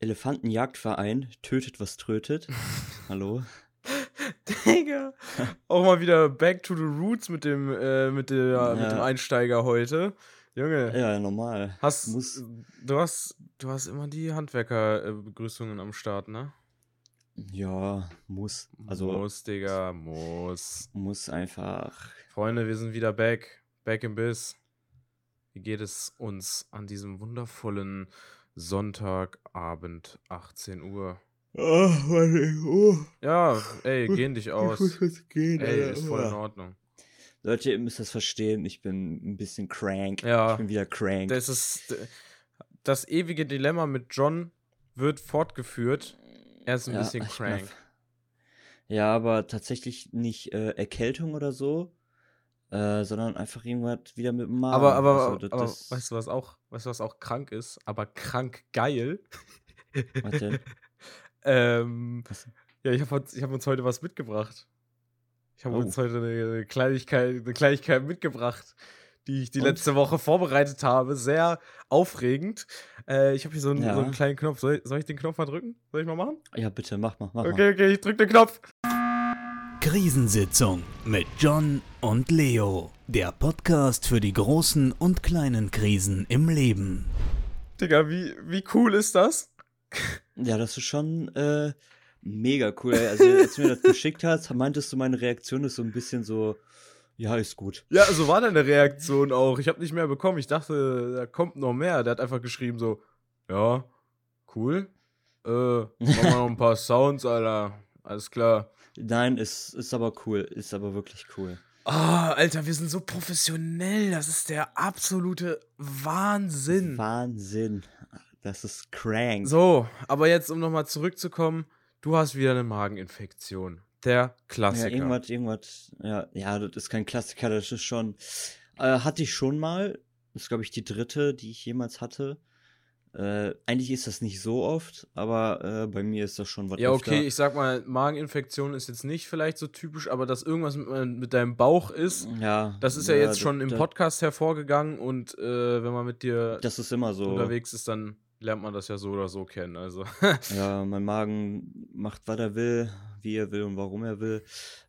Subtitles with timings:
[0.00, 2.48] Elefantenjagdverein tötet, was trötet.
[3.08, 3.42] Hallo?
[4.64, 5.14] Digga.
[5.68, 8.74] Auch mal wieder back to the roots mit dem, äh, mit, der, ja.
[8.74, 10.14] mit dem Einsteiger heute.
[10.54, 10.98] Junge.
[10.98, 11.76] Ja, normal.
[11.80, 12.42] Hast, Muss.
[12.82, 16.52] Du, hast, du hast immer die Handwerkerbegrüßungen am Start, ne?
[17.52, 18.70] Ja, muss.
[18.86, 20.88] Also, muss, Digga, muss.
[20.94, 22.10] Muss einfach.
[22.30, 23.62] Freunde, wir sind wieder back.
[23.84, 24.56] Back im Biss.
[25.52, 28.08] Wie geht es uns an diesem wundervollen
[28.56, 31.20] Sonntagabend, 18 Uhr?
[31.54, 32.96] Oh, warte, oh.
[33.22, 34.80] Ja, ey, gehen dich aus.
[34.80, 36.74] Ich muss gehen, ey, ist voll in Ordnung.
[37.42, 40.22] Leute, ihr müsst das verstehen, ich bin ein bisschen crank.
[40.22, 40.52] Ja.
[40.52, 41.28] Ich bin wieder crank.
[41.28, 41.94] Das ist
[42.82, 44.50] das ewige Dilemma mit John
[44.94, 46.18] wird fortgeführt.
[46.64, 47.68] Er ist ein ja, bisschen crank.
[48.88, 51.92] Ja, aber tatsächlich nicht äh, Erkältung oder so,
[52.70, 54.74] äh, sondern einfach irgendwas wieder mit dem Magen.
[54.74, 57.78] Aber, aber, also, aber weißt du, was auch, weißt du, was auch krank ist?
[57.84, 59.20] Aber krank geil.
[60.22, 60.58] Was denn?
[61.44, 62.48] ähm, was?
[62.82, 64.66] Ja, ich habe ich hab uns heute was mitgebracht.
[65.56, 65.80] Ich habe oh.
[65.80, 68.76] uns heute eine Kleinigkeit, eine Kleinigkeit mitgebracht,
[69.26, 69.66] die ich die Und?
[69.66, 71.16] letzte Woche vorbereitet habe.
[71.16, 71.58] Sehr
[71.88, 72.66] aufregend.
[73.08, 73.94] Äh, ich habe hier so einen, ja.
[73.94, 74.60] so einen, kleinen Knopf.
[74.60, 75.80] Soll, soll, ich den Knopf mal drücken?
[75.90, 76.36] Soll ich mal machen?
[76.54, 77.30] Ja, bitte, mach mal.
[77.32, 78.60] Mach okay, okay, ich drück den Knopf.
[79.88, 82.90] Krisensitzung mit John und Leo.
[83.06, 87.04] Der Podcast für die großen und kleinen Krisen im Leben.
[87.80, 89.48] Digga, wie, wie cool ist das?
[90.34, 91.72] Ja, das ist schon äh,
[92.20, 92.94] mega cool.
[92.94, 96.24] Also, als du mir das geschickt hast, meintest du, meine Reaktion ist so ein bisschen
[96.24, 96.56] so,
[97.16, 97.84] ja, ist gut.
[97.88, 99.60] Ja, so war deine Reaktion auch.
[99.60, 100.38] Ich habe nicht mehr bekommen.
[100.38, 102.02] Ich dachte, da kommt noch mehr.
[102.02, 103.00] Der hat einfach geschrieben so,
[103.48, 103.84] ja,
[104.56, 104.88] cool.
[105.46, 107.78] Äh, machen wir noch ein paar Sounds, Alter.
[108.02, 108.72] Alles klar.
[108.98, 110.40] Nein, ist, ist aber cool.
[110.40, 111.58] Ist aber wirklich cool.
[111.84, 114.10] Oh, Alter, wir sind so professionell.
[114.10, 116.98] Das ist der absolute Wahnsinn.
[116.98, 117.84] Wahnsinn.
[118.42, 119.48] Das ist crank.
[119.48, 121.66] So, aber jetzt, um nochmal zurückzukommen,
[122.00, 123.80] du hast wieder eine Mageninfektion.
[124.04, 124.88] Der Klassiker.
[124.88, 125.96] Ja, irgendwas, irgendwas.
[126.02, 128.16] Ja, ja, das ist kein Klassiker, das ist schon.
[128.78, 129.98] Äh, hatte ich schon mal.
[130.32, 132.38] Das ist, glaube ich, die dritte, die ich jemals hatte.
[133.14, 136.78] Äh, eigentlich ist das nicht so oft, aber äh, bei mir ist das schon was.
[136.78, 140.76] Ja, okay, ich sag mal, Mageninfektion ist jetzt nicht vielleicht so typisch, aber dass irgendwas
[140.76, 144.98] mit, mit deinem Bauch ist, ja, das ist ja, ja jetzt schon im Podcast hervorgegangen
[144.98, 147.30] und äh, wenn man mit dir das ist immer so.
[147.30, 149.76] unterwegs ist, dann lernt man das ja so oder so kennen.
[149.76, 150.04] Also.
[150.54, 152.90] ja, mein Magen macht, was er will,
[153.22, 154.44] wie er will und warum er will.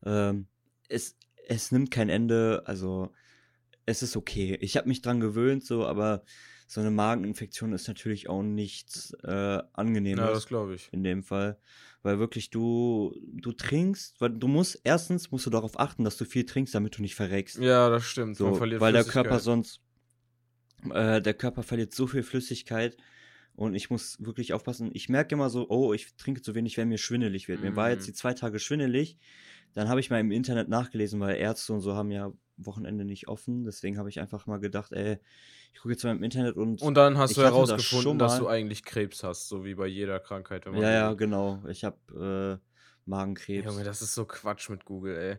[0.05, 0.47] Ähm,
[0.89, 1.15] es,
[1.47, 3.11] es nimmt kein Ende, also
[3.87, 4.57] es ist okay.
[4.61, 6.23] Ich habe mich dran gewöhnt, so, aber
[6.67, 10.25] so eine Mageninfektion ist natürlich auch nichts äh, Angenehmes.
[10.25, 10.89] Ja, das glaube ich.
[10.91, 11.57] In dem Fall.
[12.03, 16.25] Weil wirklich du, du trinkst, weil du musst, erstens musst du darauf achten, dass du
[16.25, 17.57] viel trinkst, damit du nicht verreckst.
[17.57, 18.35] Ja, das stimmt.
[18.35, 19.79] So, weil der Körper sonst,
[20.91, 22.97] äh, der Körper verliert so viel Flüssigkeit
[23.55, 24.91] und ich muss wirklich aufpassen.
[24.93, 27.61] Ich merke immer so, oh, ich trinke zu wenig, wenn mir schwindelig wird.
[27.61, 27.63] Mm.
[27.63, 28.07] Mir war jetzt mhm.
[28.07, 29.17] die zwei Tage schwindelig.
[29.73, 33.27] Dann habe ich mal im Internet nachgelesen, weil Ärzte und so haben ja Wochenende nicht
[33.27, 33.63] offen.
[33.63, 35.19] Deswegen habe ich einfach mal gedacht, ey,
[35.73, 36.81] ich gucke jetzt mal im Internet und.
[36.81, 40.19] Und dann hast du herausgefunden, das dass du eigentlich Krebs hast, so wie bei jeder
[40.19, 40.65] Krankheit.
[40.65, 41.63] ja, ja, genau.
[41.67, 42.67] Ich habe äh,
[43.05, 43.65] Magenkrebs.
[43.65, 45.37] Junge, das ist so Quatsch mit Google, ey.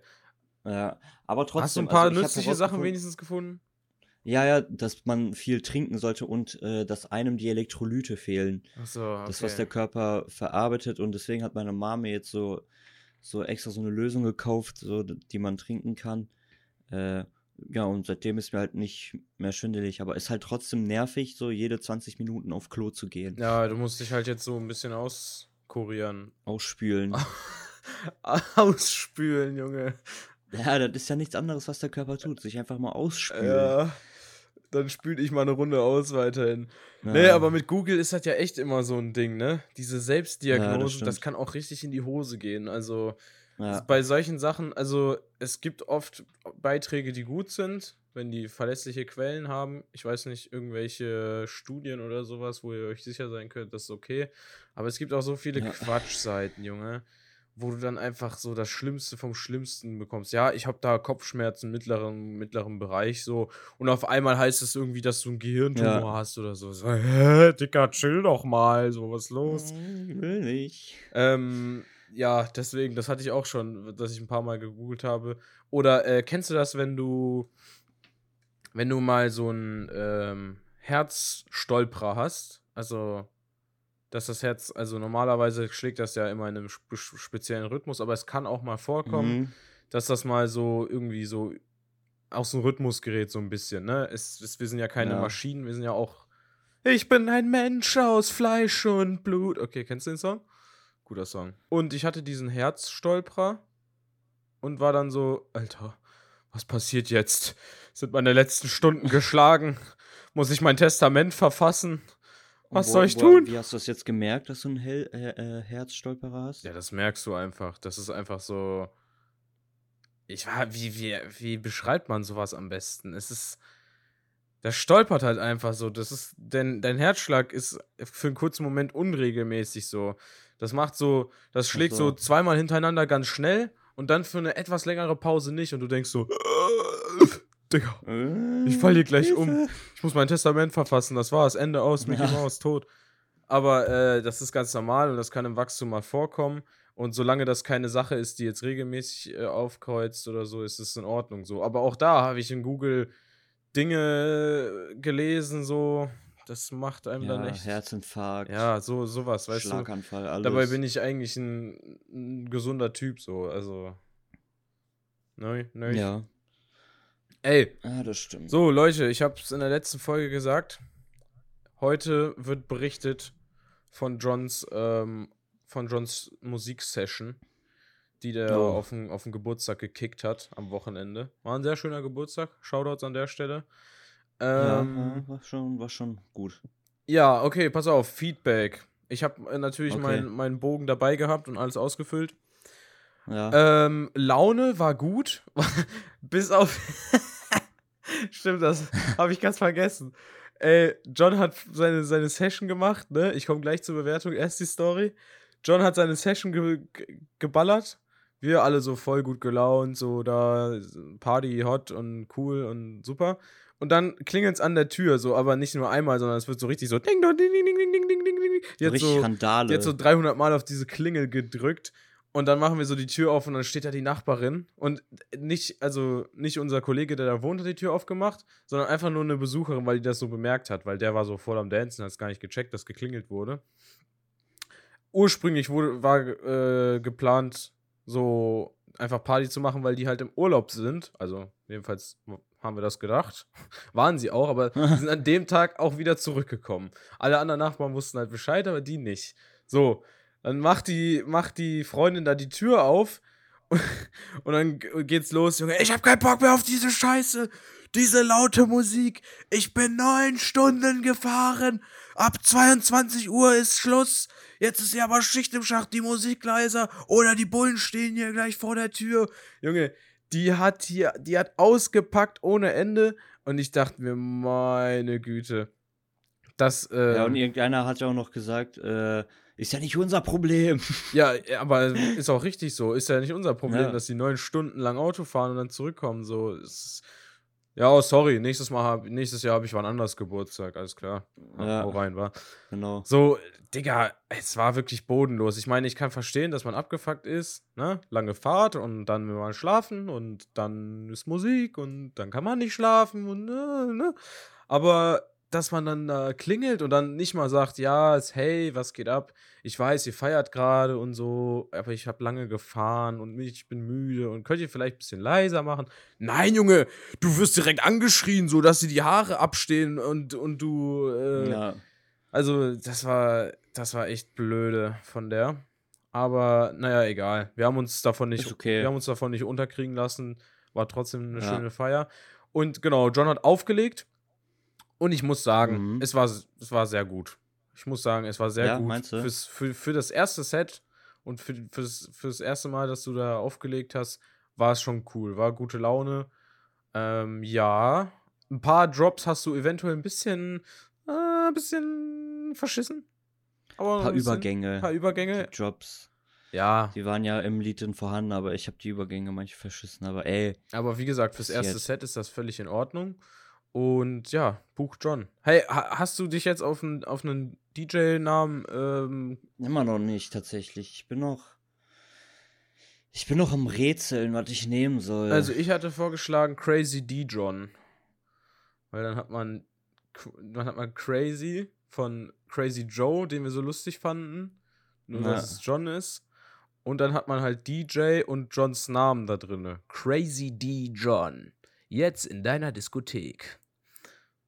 [0.70, 1.62] Ja, aber trotzdem.
[1.62, 3.60] Hast du ein paar also, nützliche Sachen wenigstens gefunden?
[4.24, 8.62] Ja, ja, dass man viel trinken sollte und äh, dass einem die Elektrolyte fehlen.
[8.78, 9.24] Ach so, okay.
[9.26, 12.60] Das, was der Körper verarbeitet und deswegen hat meine Mama jetzt so,
[13.20, 16.28] so extra so eine Lösung gekauft, so, die man trinken kann.
[16.90, 17.24] Äh,
[17.70, 21.50] ja, und seitdem ist mir halt nicht mehr schwindelig, aber ist halt trotzdem nervig, so
[21.50, 23.36] jede 20 Minuten auf Klo zu gehen.
[23.38, 26.32] Ja, du musst dich halt jetzt so ein bisschen auskurieren.
[26.44, 27.16] Ausspülen.
[28.54, 29.94] Ausspülen, Junge.
[30.52, 32.40] Ja, das ist ja nichts anderes, was der Körper tut.
[32.40, 33.44] Sich einfach mal ausspülen.
[33.44, 33.92] Ja,
[34.70, 36.68] dann spüle ich mal eine Runde aus weiterhin.
[37.04, 37.12] Ja.
[37.12, 39.62] Nee, aber mit Google ist das ja echt immer so ein Ding, ne?
[39.76, 42.68] Diese Selbstdiagnose, ja, das, das, kann auch richtig in die Hose gehen.
[42.68, 43.14] Also
[43.58, 43.80] ja.
[43.80, 46.24] bei solchen Sachen, also es gibt oft
[46.60, 49.84] Beiträge, die gut sind, wenn die verlässliche Quellen haben.
[49.92, 53.90] Ich weiß nicht, irgendwelche Studien oder sowas, wo ihr euch sicher sein könnt, das ist
[53.90, 54.28] okay.
[54.74, 57.02] Aber es gibt auch so viele Quatschseiten, Junge
[57.60, 60.32] wo du dann einfach so das Schlimmste vom Schlimmsten bekommst.
[60.32, 64.76] Ja, ich habe da Kopfschmerzen im mittleren, mittleren Bereich so und auf einmal heißt es
[64.76, 66.12] irgendwie, dass du einen Gehirntumor ja.
[66.12, 66.72] hast oder so.
[66.72, 66.92] so.
[66.92, 69.72] Hä, Dicker, chill doch mal, so was los.
[70.08, 70.94] Ich will nicht.
[71.14, 75.38] Ähm, ja, deswegen, das hatte ich auch schon, dass ich ein paar Mal gegoogelt habe.
[75.70, 77.50] Oder äh, kennst du das, wenn du,
[78.72, 82.62] wenn du mal so einen ähm, Herzstolperer hast?
[82.74, 83.28] Also
[84.10, 88.26] dass das Herz, also normalerweise schlägt das ja immer in einem speziellen Rhythmus, aber es
[88.26, 89.52] kann auch mal vorkommen, mhm.
[89.90, 91.52] dass das mal so irgendwie so
[92.30, 94.08] aus dem Rhythmus gerät, so ein bisschen, ne?
[94.10, 95.20] Es, es wir sind ja keine ja.
[95.20, 96.26] Maschinen, wir sind ja auch
[96.84, 99.58] Ich bin ein Mensch aus Fleisch und Blut.
[99.58, 100.40] Okay, kennst du den Song?
[101.08, 101.54] Guter Song.
[101.70, 103.66] Und ich hatte diesen Herzstolperer
[104.60, 105.96] und war dann so, Alter,
[106.52, 107.56] was passiert jetzt?
[107.94, 109.78] Sind meine letzten Stunden geschlagen?
[110.34, 112.02] Muss ich mein Testament verfassen?
[112.70, 113.46] Was wo, soll ich wo, tun?
[113.46, 116.64] Wie hast du das jetzt gemerkt, dass du einen Hel äh, äh, Herzstolperer hast?
[116.64, 117.78] Ja, das merkst du einfach.
[117.78, 118.88] Das ist einfach so.
[120.26, 123.14] Ich war, wie, wie, wie beschreibt man sowas am besten?
[123.14, 123.58] Es ist.
[124.62, 125.90] Das stolpert halt einfach so.
[125.90, 126.34] Das ist.
[126.36, 130.16] Denn dein Herzschlag ist für einen kurzen Moment unregelmäßig so.
[130.58, 131.30] Das macht so.
[131.52, 132.10] Das schlägt so.
[132.10, 135.74] so zweimal hintereinander ganz schnell und dann für eine etwas längere Pause nicht.
[135.74, 136.28] Und du denkst so.
[137.72, 138.00] Digga,
[138.66, 139.68] ich fall hier gleich um.
[139.94, 141.14] Ich muss mein Testament verfassen.
[141.14, 141.54] Das war's.
[141.54, 142.06] Ende aus.
[142.06, 142.30] Mickey ja.
[142.30, 142.86] Mouse tot.
[143.46, 146.62] Aber äh, das ist ganz normal und das kann im Wachstum mal vorkommen.
[146.94, 150.96] Und solange das keine Sache ist, die jetzt regelmäßig äh, aufkreuzt oder so, ist es
[150.96, 151.62] in Ordnung so.
[151.62, 153.10] Aber auch da habe ich in Google
[153.76, 156.10] Dinge gelesen, so,
[156.46, 157.64] das macht einem ja, dann echt.
[157.64, 158.50] Herzinfarkt.
[158.50, 160.30] Ja, so, sowas, weißt Schlaganfall, du.
[160.30, 160.44] alles.
[160.44, 163.96] Dabei bin ich eigentlich ein, ein gesunder Typ, so, also.
[165.36, 165.92] Neu, neu.
[165.92, 166.24] Ja.
[167.42, 167.78] Ey.
[167.84, 168.50] Ja, das stimmt.
[168.50, 170.80] So, Leute, ich habe es in der letzten Folge gesagt.
[171.80, 173.32] Heute wird berichtet
[173.90, 175.28] von Johns ähm,
[175.68, 177.36] von Johns Musiksession,
[178.22, 178.72] die der oh.
[178.72, 181.30] auf, den, auf den Geburtstag gekickt hat am Wochenende.
[181.42, 182.50] War ein sehr schöner Geburtstag.
[182.60, 183.64] Shoutouts an der Stelle.
[184.40, 186.60] Ähm, ja, war schon, war schon gut.
[187.06, 188.86] Ja, okay, pass auf, Feedback.
[189.08, 190.02] Ich habe äh, natürlich okay.
[190.02, 192.34] meinen mein Bogen dabei gehabt und alles ausgefüllt.
[193.26, 193.86] Ja.
[193.86, 195.42] Ähm, Laune war gut,
[196.20, 196.78] bis auf.
[198.30, 200.14] Stimmt, das habe ich ganz vergessen.
[200.60, 203.32] Ey, John hat seine, seine Session gemacht, ne?
[203.32, 204.32] Ich komme gleich zur Bewertung.
[204.32, 205.14] Erst die Story.
[205.64, 206.80] John hat seine Session ge
[207.38, 207.98] geballert.
[208.40, 210.78] Wir alle so voll gut gelaunt, so da
[211.20, 213.38] Party hot und cool und super.
[213.80, 216.58] Und dann klingelt es an der Tür, so, aber nicht nur einmal, sondern es wird
[216.58, 218.62] so richtig so ding, ding, ding, ding, ding, ding, ding, ding, ding.
[218.78, 219.72] Jetzt so, Randale.
[219.72, 221.92] Jetzt so 300 Mal auf diese Klingel gedrückt.
[222.32, 224.66] Und dann machen wir so die Tür auf und dann steht da die Nachbarin.
[224.76, 225.02] Und
[225.36, 229.22] nicht, also nicht unser Kollege, der da wohnt, hat die Tür aufgemacht, sondern einfach nur
[229.22, 232.04] eine Besucherin, weil die das so bemerkt hat, weil der war so voll am Dancen,
[232.04, 233.62] hat es gar nicht gecheckt, dass geklingelt wurde
[235.12, 237.72] ursprünglich wurde, war äh, geplant,
[238.08, 241.12] so einfach Party zu machen, weil die halt im Urlaub sind.
[241.18, 242.18] Also, jedenfalls
[242.60, 243.46] haben wir das gedacht.
[243.92, 246.90] Waren sie auch, aber sie sind an dem Tag auch wieder zurückgekommen.
[247.18, 249.36] Alle anderen Nachbarn wussten halt Bescheid, aber die nicht.
[249.66, 250.02] So,
[250.42, 253.20] dann macht die, macht die Freundin da die Tür auf
[254.44, 255.80] und dann geht's los, Junge.
[255.80, 257.50] Ich hab keinen Bock mehr auf diese Scheiße.
[257.94, 259.22] Diese laute Musik.
[259.50, 261.82] Ich bin neun Stunden gefahren.
[262.14, 264.28] Ab 22 Uhr ist Schluss.
[264.58, 266.88] Jetzt ist ja aber Schicht im Schacht, die Musik leiser.
[267.06, 269.28] Oder die Bullen stehen hier gleich vor der Tür.
[269.60, 269.92] Junge,
[270.32, 273.16] die hat hier, die hat ausgepackt ohne Ende.
[273.44, 275.72] Und ich dachte mir, meine Güte.
[276.56, 279.24] Das, äh, ja, und irgendeiner hat ja auch noch gesagt, äh,
[279.56, 280.80] ist ja nicht unser Problem.
[281.12, 282.94] Ja, aber ist auch richtig so.
[282.94, 283.90] Ist ja nicht unser Problem, ja.
[283.90, 286.24] dass die neun Stunden lang Auto fahren und dann zurückkommen.
[286.24, 287.02] So, ist,
[287.78, 291.28] ja, oh, sorry, nächstes Mal hab, nächstes Jahr habe ich wann anders Geburtstag, alles klar.
[291.58, 292.32] Ja, Wo rein war.
[292.70, 293.02] Genau.
[293.04, 293.38] So,
[293.72, 295.56] Digga, es war wirklich bodenlos.
[295.58, 298.00] Ich meine, ich kann verstehen, dass man abgefuckt ist, ne?
[298.10, 302.58] Lange Fahrt und dann will man schlafen und dann ist Musik und dann kann man
[302.58, 304.12] nicht schlafen und ne, ne?
[304.66, 309.08] Aber dass man dann da klingelt und dann nicht mal sagt, ja, hey, was geht
[309.08, 309.32] ab?
[309.62, 313.80] Ich weiß, ihr feiert gerade und so, aber ich habe lange gefahren und ich bin
[313.80, 315.86] müde und könnt ihr vielleicht ein bisschen leiser machen?
[316.18, 316.86] Nein, Junge,
[317.20, 321.08] du wirst direkt angeschrien, so dass dir die Haare abstehen und, und du.
[321.08, 321.74] Äh, ja.
[322.30, 325.56] Also, das war, das war echt blöde von der.
[326.12, 327.50] Aber naja, egal.
[327.54, 328.80] Wir haben uns davon nicht, okay.
[328.80, 330.36] wir haben uns davon nicht unterkriegen lassen.
[330.74, 331.54] War trotzdem eine ja.
[331.54, 332.08] schöne Feier.
[332.52, 334.06] Und genau, John hat aufgelegt
[334.98, 336.02] und ich muss sagen, mhm.
[336.02, 337.38] es, war, es war sehr gut.
[337.74, 338.88] Ich muss sagen, es war sehr ja, gut.
[338.88, 339.20] Meinst du?
[339.20, 340.82] Fürs, für, für das erste Set
[341.22, 344.20] und für, fürs, fürs erste Mal, dass du da aufgelegt hast,
[344.56, 345.36] war es schon cool.
[345.36, 346.26] War gute Laune.
[346.94, 348.10] Ähm, ja.
[348.50, 350.64] Ein paar Drops hast du eventuell ein bisschen,
[351.06, 353.04] äh, ein bisschen verschissen.
[353.76, 354.74] Aber ein paar bisschen, Übergänge.
[354.74, 355.46] Ein paar Übergänge.
[355.46, 356.10] Die Drops.
[356.50, 356.90] Ja.
[356.94, 360.06] Die waren ja im Lied vorhanden, aber ich habe die Übergänge manche verschissen.
[360.06, 360.56] Aber ey.
[360.72, 363.16] Aber wie gesagt, fürs erste Set ist das völlig in Ordnung.
[363.72, 365.28] Und ja, Buch John.
[365.42, 368.64] Hey, hast du dich jetzt auf einen, auf einen DJ-Namen?
[368.70, 370.90] Ähm Immer noch nicht, tatsächlich.
[370.92, 371.44] Ich bin noch.
[373.12, 375.32] Ich bin noch am Rätseln, was ich nehmen soll.
[375.32, 377.22] Also, ich hatte vorgeschlagen Crazy D.
[377.22, 377.70] John.
[378.90, 379.64] Weil dann hat man.
[380.42, 384.58] Dann hat man Crazy von Crazy Joe, den wir so lustig fanden.
[385.06, 385.34] Nur, Na.
[385.34, 386.24] dass es John ist.
[386.82, 389.78] Und dann hat man halt DJ und Johns Namen da drin.
[389.88, 390.90] Crazy D.
[390.94, 391.52] John.
[391.88, 393.58] Jetzt in deiner Diskothek.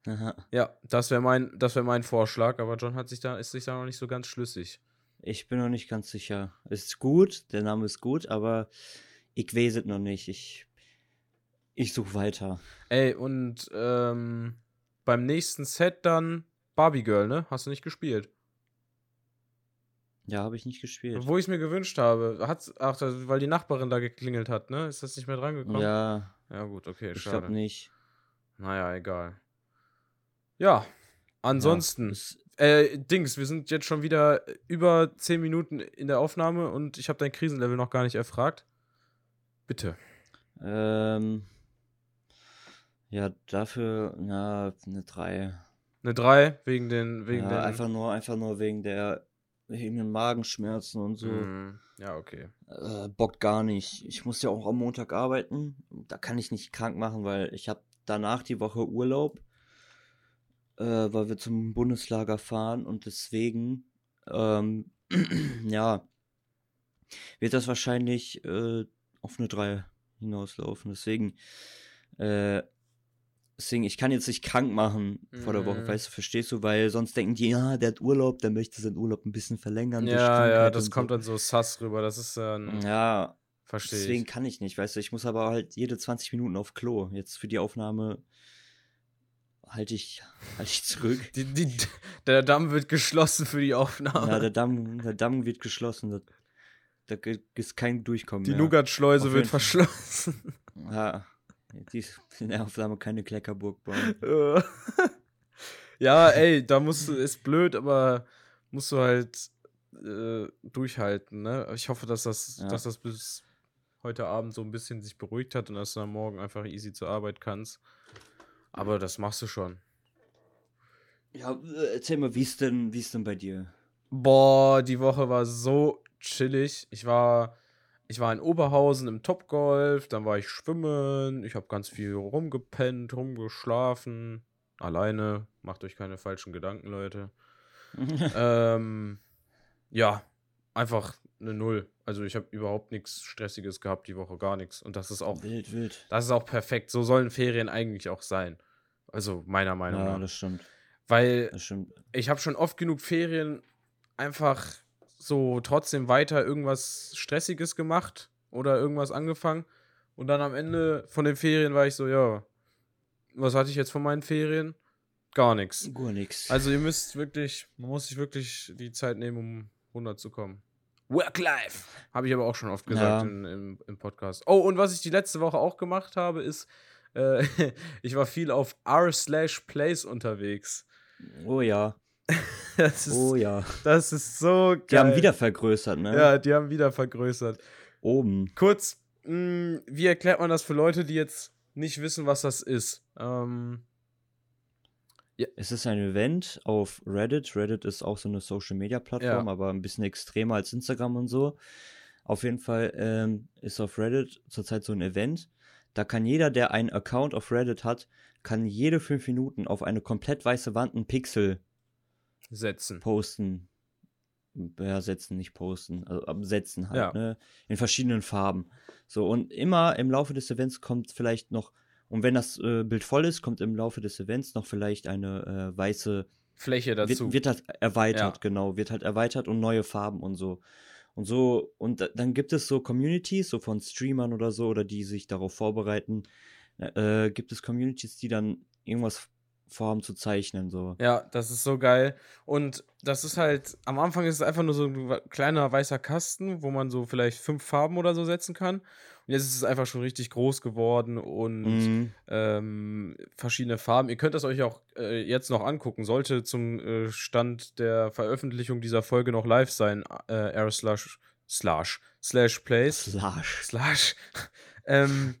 [0.07, 0.35] Aha.
[0.51, 3.75] Ja, das wäre mein, wär mein Vorschlag, aber John hat sich da, ist sich da
[3.75, 4.79] noch nicht so ganz schlüssig.
[5.21, 6.53] Ich bin noch nicht ganz sicher.
[6.69, 8.69] Ist gut, der Name ist gut, aber
[9.35, 10.27] ich weiß es noch nicht.
[10.27, 10.65] Ich,
[11.75, 12.59] ich suche weiter.
[12.89, 14.55] Ey, und ähm,
[15.05, 16.45] beim nächsten Set dann
[16.75, 17.45] Barbie Girl, ne?
[17.51, 18.29] Hast du nicht gespielt?
[20.25, 21.27] Ja, habe ich nicht gespielt.
[21.27, 22.39] Wo ich es mir gewünscht habe.
[22.41, 24.87] Hat's, ach, weil die Nachbarin da geklingelt hat, ne?
[24.87, 25.81] Ist das nicht mehr drangekommen?
[25.81, 26.33] Ja.
[26.51, 27.37] Ja, gut, okay, ich schade.
[27.37, 27.91] Ich glaube nicht.
[28.57, 29.39] Naja, egal.
[30.57, 30.85] Ja,
[31.41, 32.13] ansonsten.
[32.59, 36.97] Ja, äh, Dings, wir sind jetzt schon wieder über 10 Minuten in der Aufnahme und
[36.97, 38.65] ich habe dein Krisenlevel noch gar nicht erfragt.
[39.65, 39.95] Bitte.
[40.61, 41.43] Ähm.
[43.09, 45.53] Ja, dafür, ja, eine 3.
[46.03, 47.27] Eine 3 wegen den.
[47.27, 47.57] Wegen ja, den...
[47.59, 49.25] einfach nur, einfach nur wegen der
[49.71, 51.27] den Magenschmerzen und so.
[51.27, 52.49] Mm, ja, okay.
[52.67, 54.05] Äh, bockt gar nicht.
[54.05, 55.75] Ich muss ja auch am Montag arbeiten.
[55.89, 59.39] Da kann ich nicht krank machen, weil ich habe danach die Woche Urlaub,
[60.77, 63.85] äh, weil wir zum Bundeslager fahren und deswegen,
[64.27, 64.91] ähm,
[65.67, 66.07] ja,
[67.39, 68.85] wird das wahrscheinlich äh,
[69.21, 69.85] auf eine 3
[70.19, 70.91] hinauslaufen.
[70.91, 71.35] Deswegen
[72.17, 72.63] äh,
[73.61, 75.87] Deswegen, ich kann jetzt nicht krank machen vor der Woche, mhm.
[75.87, 76.63] weißt du, verstehst du?
[76.63, 80.07] Weil sonst denken die, ja, der hat Urlaub, der möchte seinen Urlaub ein bisschen verlängern.
[80.07, 81.15] Ja, ja, das kommt so.
[81.15, 82.81] dann so sass rüber, das ist dann.
[82.81, 83.99] Ja, verstehe.
[83.99, 84.27] Deswegen ich.
[84.27, 87.11] kann ich nicht, weißt du, ich muss aber halt jede 20 Minuten auf Klo.
[87.13, 88.23] Jetzt für die Aufnahme
[89.67, 90.23] halte ich,
[90.57, 91.19] halt ich zurück.
[91.35, 91.71] Die, die,
[92.25, 94.31] der Damm wird geschlossen für die Aufnahme.
[94.31, 96.19] Ja, der Damm, der Damm wird geschlossen.
[97.07, 98.43] Da, da ist kein Durchkommen.
[98.43, 100.55] Die Nougat-Schleuse wird verschlossen.
[100.75, 101.25] Ja.
[101.73, 104.15] Die ist in der Aufnahme keine Kleckerburg bauen.
[105.99, 108.25] ja, ey, da musst du, ist blöd, aber
[108.71, 109.51] musst du halt
[110.03, 111.67] äh, durchhalten, ne?
[111.75, 112.67] Ich hoffe, dass das, ja.
[112.67, 113.43] dass das bis
[114.03, 116.93] heute Abend so ein bisschen sich beruhigt hat und dass du am Morgen einfach easy
[116.93, 117.79] zur Arbeit kannst.
[118.71, 119.77] Aber das machst du schon.
[121.33, 123.73] Ja, äh, erzähl mal, wie ist denn, wie ist denn bei dir?
[124.09, 126.87] Boah, die Woche war so chillig.
[126.89, 127.57] Ich war
[128.11, 133.13] ich war in Oberhausen im Topgolf, dann war ich schwimmen, ich habe ganz viel rumgepennt,
[133.13, 134.43] rumgeschlafen,
[134.79, 137.29] alleine, macht euch keine falschen Gedanken, Leute.
[138.35, 139.17] ähm,
[139.91, 140.23] ja,
[140.73, 141.87] einfach eine Null.
[142.05, 144.81] Also ich habe überhaupt nichts Stressiges gehabt die Woche, gar nichts.
[144.81, 146.05] Und das ist auch wild, wild.
[146.09, 146.91] Das ist auch perfekt.
[146.91, 148.57] So sollen Ferien eigentlich auch sein.
[149.07, 150.13] Also meiner Meinung nach.
[150.13, 150.61] Ja, das stimmt.
[151.07, 151.93] Weil das stimmt.
[152.11, 153.63] ich habe schon oft genug Ferien
[154.17, 154.65] einfach
[155.21, 159.65] so trotzdem weiter irgendwas Stressiges gemacht oder irgendwas angefangen.
[160.15, 162.43] Und dann am Ende von den Ferien war ich so, ja,
[163.35, 164.75] was hatte ich jetzt von meinen Ferien?
[165.33, 165.89] Gar nichts.
[165.93, 166.51] Gar nichts.
[166.51, 170.61] Also ihr müsst wirklich, man muss sich wirklich die Zeit nehmen, um runterzukommen.
[171.07, 171.85] Work-Life!
[172.13, 173.29] Habe ich aber auch schon oft gesagt ja.
[173.29, 174.43] in, im, im, Podcast.
[174.45, 176.67] Oh, und was ich die letzte Woche auch gemacht habe, ist,
[177.13, 177.43] äh,
[178.01, 180.85] ich war viel auf r/place unterwegs.
[181.45, 181.95] Oh ja.
[182.77, 183.63] ist, oh ja.
[183.83, 184.85] Das ist so geil.
[184.89, 186.15] Die haben wieder vergrößert, ne?
[186.15, 187.59] Ja, die haben wieder vergrößert.
[188.01, 188.53] Oben.
[188.55, 192.61] Kurz, mh, hm, wie erklärt man das für Leute, die jetzt nicht wissen, was das
[192.61, 193.03] ist?
[193.19, 193.81] Ähm,
[195.37, 195.47] ja.
[195.55, 197.55] Es ist ein Event auf Reddit.
[197.55, 199.51] Reddit ist auch so eine Social Media Plattform, ja.
[199.51, 201.57] aber ein bisschen extremer als Instagram und so.
[202.23, 205.49] Auf jeden Fall ähm, ist auf Reddit zurzeit so ein Event.
[205.93, 208.07] Da kann jeder, der einen Account auf Reddit hat,
[208.43, 211.59] kann jede fünf Minuten auf eine komplett weiße Wand einen Pixel
[212.49, 212.99] setzen.
[212.99, 213.69] Posten.
[214.79, 216.03] Ja, setzen, nicht posten.
[216.05, 217.13] Also setzen halt, ja.
[217.13, 217.37] ne?
[217.67, 218.69] In verschiedenen Farben.
[219.07, 221.71] So, und immer im Laufe des Events kommt vielleicht noch,
[222.09, 225.71] und wenn das äh, Bild voll ist, kommt im Laufe des Events noch vielleicht eine
[225.73, 227.31] äh, weiße Fläche dazu.
[227.31, 228.39] Wird, wird halt erweitert, ja.
[228.41, 228.75] genau.
[228.75, 230.59] Wird halt erweitert und neue Farben und so.
[231.13, 235.03] Und so, und dann gibt es so Communities, so von Streamern oder so, oder die
[235.03, 236.23] sich darauf vorbereiten,
[236.77, 239.29] äh, gibt es Communities, die dann irgendwas
[239.71, 240.69] Form zu zeichnen.
[240.69, 240.95] So.
[240.99, 242.15] Ja, das ist so geil.
[242.45, 246.61] Und das ist halt, am Anfang ist es einfach nur so ein kleiner weißer Kasten,
[246.61, 248.81] wo man so vielleicht fünf Farben oder so setzen kann.
[249.27, 252.13] Und jetzt ist es einfach schon richtig groß geworden und mhm.
[252.27, 254.09] ähm, verschiedene Farben.
[254.09, 256.03] Ihr könnt das euch auch äh, jetzt noch angucken.
[256.03, 260.03] Sollte zum äh, Stand der Veröffentlichung dieser Folge noch live sein.
[260.27, 263.05] Äh, R slash slash slash plays.
[263.05, 263.61] Slash.
[263.63, 264.15] Slash.
[264.85, 265.35] ähm,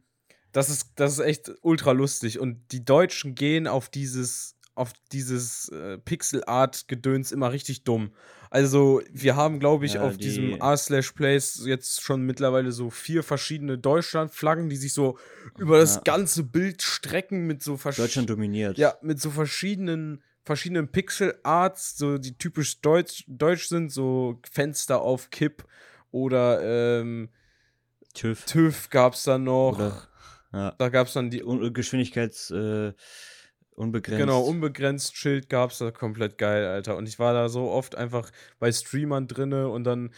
[0.51, 2.39] das ist, das ist echt ultra lustig.
[2.39, 8.13] Und die Deutschen gehen auf dieses, auf dieses äh, Pixel-Art-Gedöns immer richtig dumm.
[8.49, 10.25] Also, wir haben, glaube ich, ja, auf die...
[10.25, 15.17] diesem R-Slash-Place jetzt schon mittlerweile so vier verschiedene Deutschland-Flaggen, die sich so
[15.57, 15.81] über ja.
[15.81, 18.77] das ganze Bild strecken mit so Deutschland dominiert.
[18.77, 25.29] Ja, mit so verschiedenen verschiedenen Pixel-Arts, so die typisch deutsch, deutsch sind, so Fenster auf
[25.29, 25.63] Kipp
[26.09, 27.29] oder ähm,
[28.13, 28.45] TÜV.
[28.45, 29.75] TÜV gab es dann noch.
[29.75, 30.07] Oder
[30.53, 30.71] ja.
[30.77, 31.43] Da gab es dann die
[31.73, 32.93] Geschwindigkeits äh,
[33.73, 34.19] Unbegrenzt.
[34.19, 36.97] Genau, unbegrenzt Schild gab's da komplett geil, Alter.
[36.97, 38.29] Und ich war da so oft einfach
[38.59, 40.11] bei Streamern drinne und dann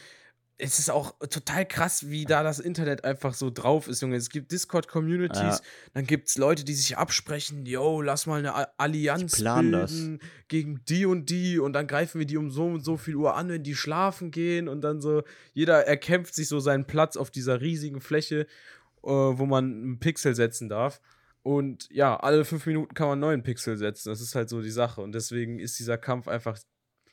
[0.57, 4.15] es ist auch total krass, wie da das Internet einfach so drauf ist, Junge.
[4.17, 5.59] Es gibt Discord-Communities, ja.
[5.93, 9.93] dann gibt es Leute, die sich absprechen, yo, lass mal eine Allianz bilden das.
[10.47, 13.35] gegen die und die und dann greifen wir die um so und so viel Uhr
[13.35, 15.23] an, wenn die schlafen gehen und dann so,
[15.53, 18.45] jeder erkämpft sich so seinen Platz auf dieser riesigen Fläche,
[19.03, 21.01] äh, wo man einen Pixel setzen darf.
[21.43, 24.09] Und ja, alle fünf Minuten kann man einen neuen Pixel setzen.
[24.09, 25.01] Das ist halt so die Sache.
[25.01, 26.57] Und deswegen ist dieser Kampf einfach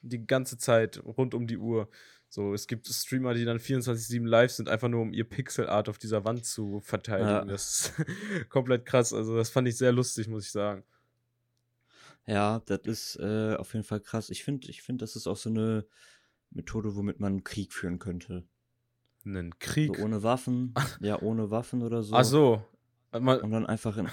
[0.02, 1.88] die ganze Zeit rund um die Uhr.
[2.28, 5.98] So, es gibt Streamer, die dann 24-7 live sind, einfach nur um ihr Pixelart auf
[5.98, 7.28] dieser Wand zu verteidigen.
[7.28, 7.44] Ja.
[7.44, 8.06] Das ist
[8.48, 9.12] komplett krass.
[9.12, 10.84] Also, das fand ich sehr lustig, muss ich sagen.
[12.26, 14.30] Ja, das ist äh, auf jeden Fall krass.
[14.30, 15.84] Ich finde, ich find, das ist auch so eine
[16.50, 18.44] Methode, womit man Krieg führen könnte.
[19.36, 19.96] Einen Krieg?
[19.96, 20.74] So ohne Waffen.
[21.00, 22.14] ja, ohne Waffen oder so.
[22.14, 22.62] Ach so.
[23.12, 24.08] Mal Und dann einfach in,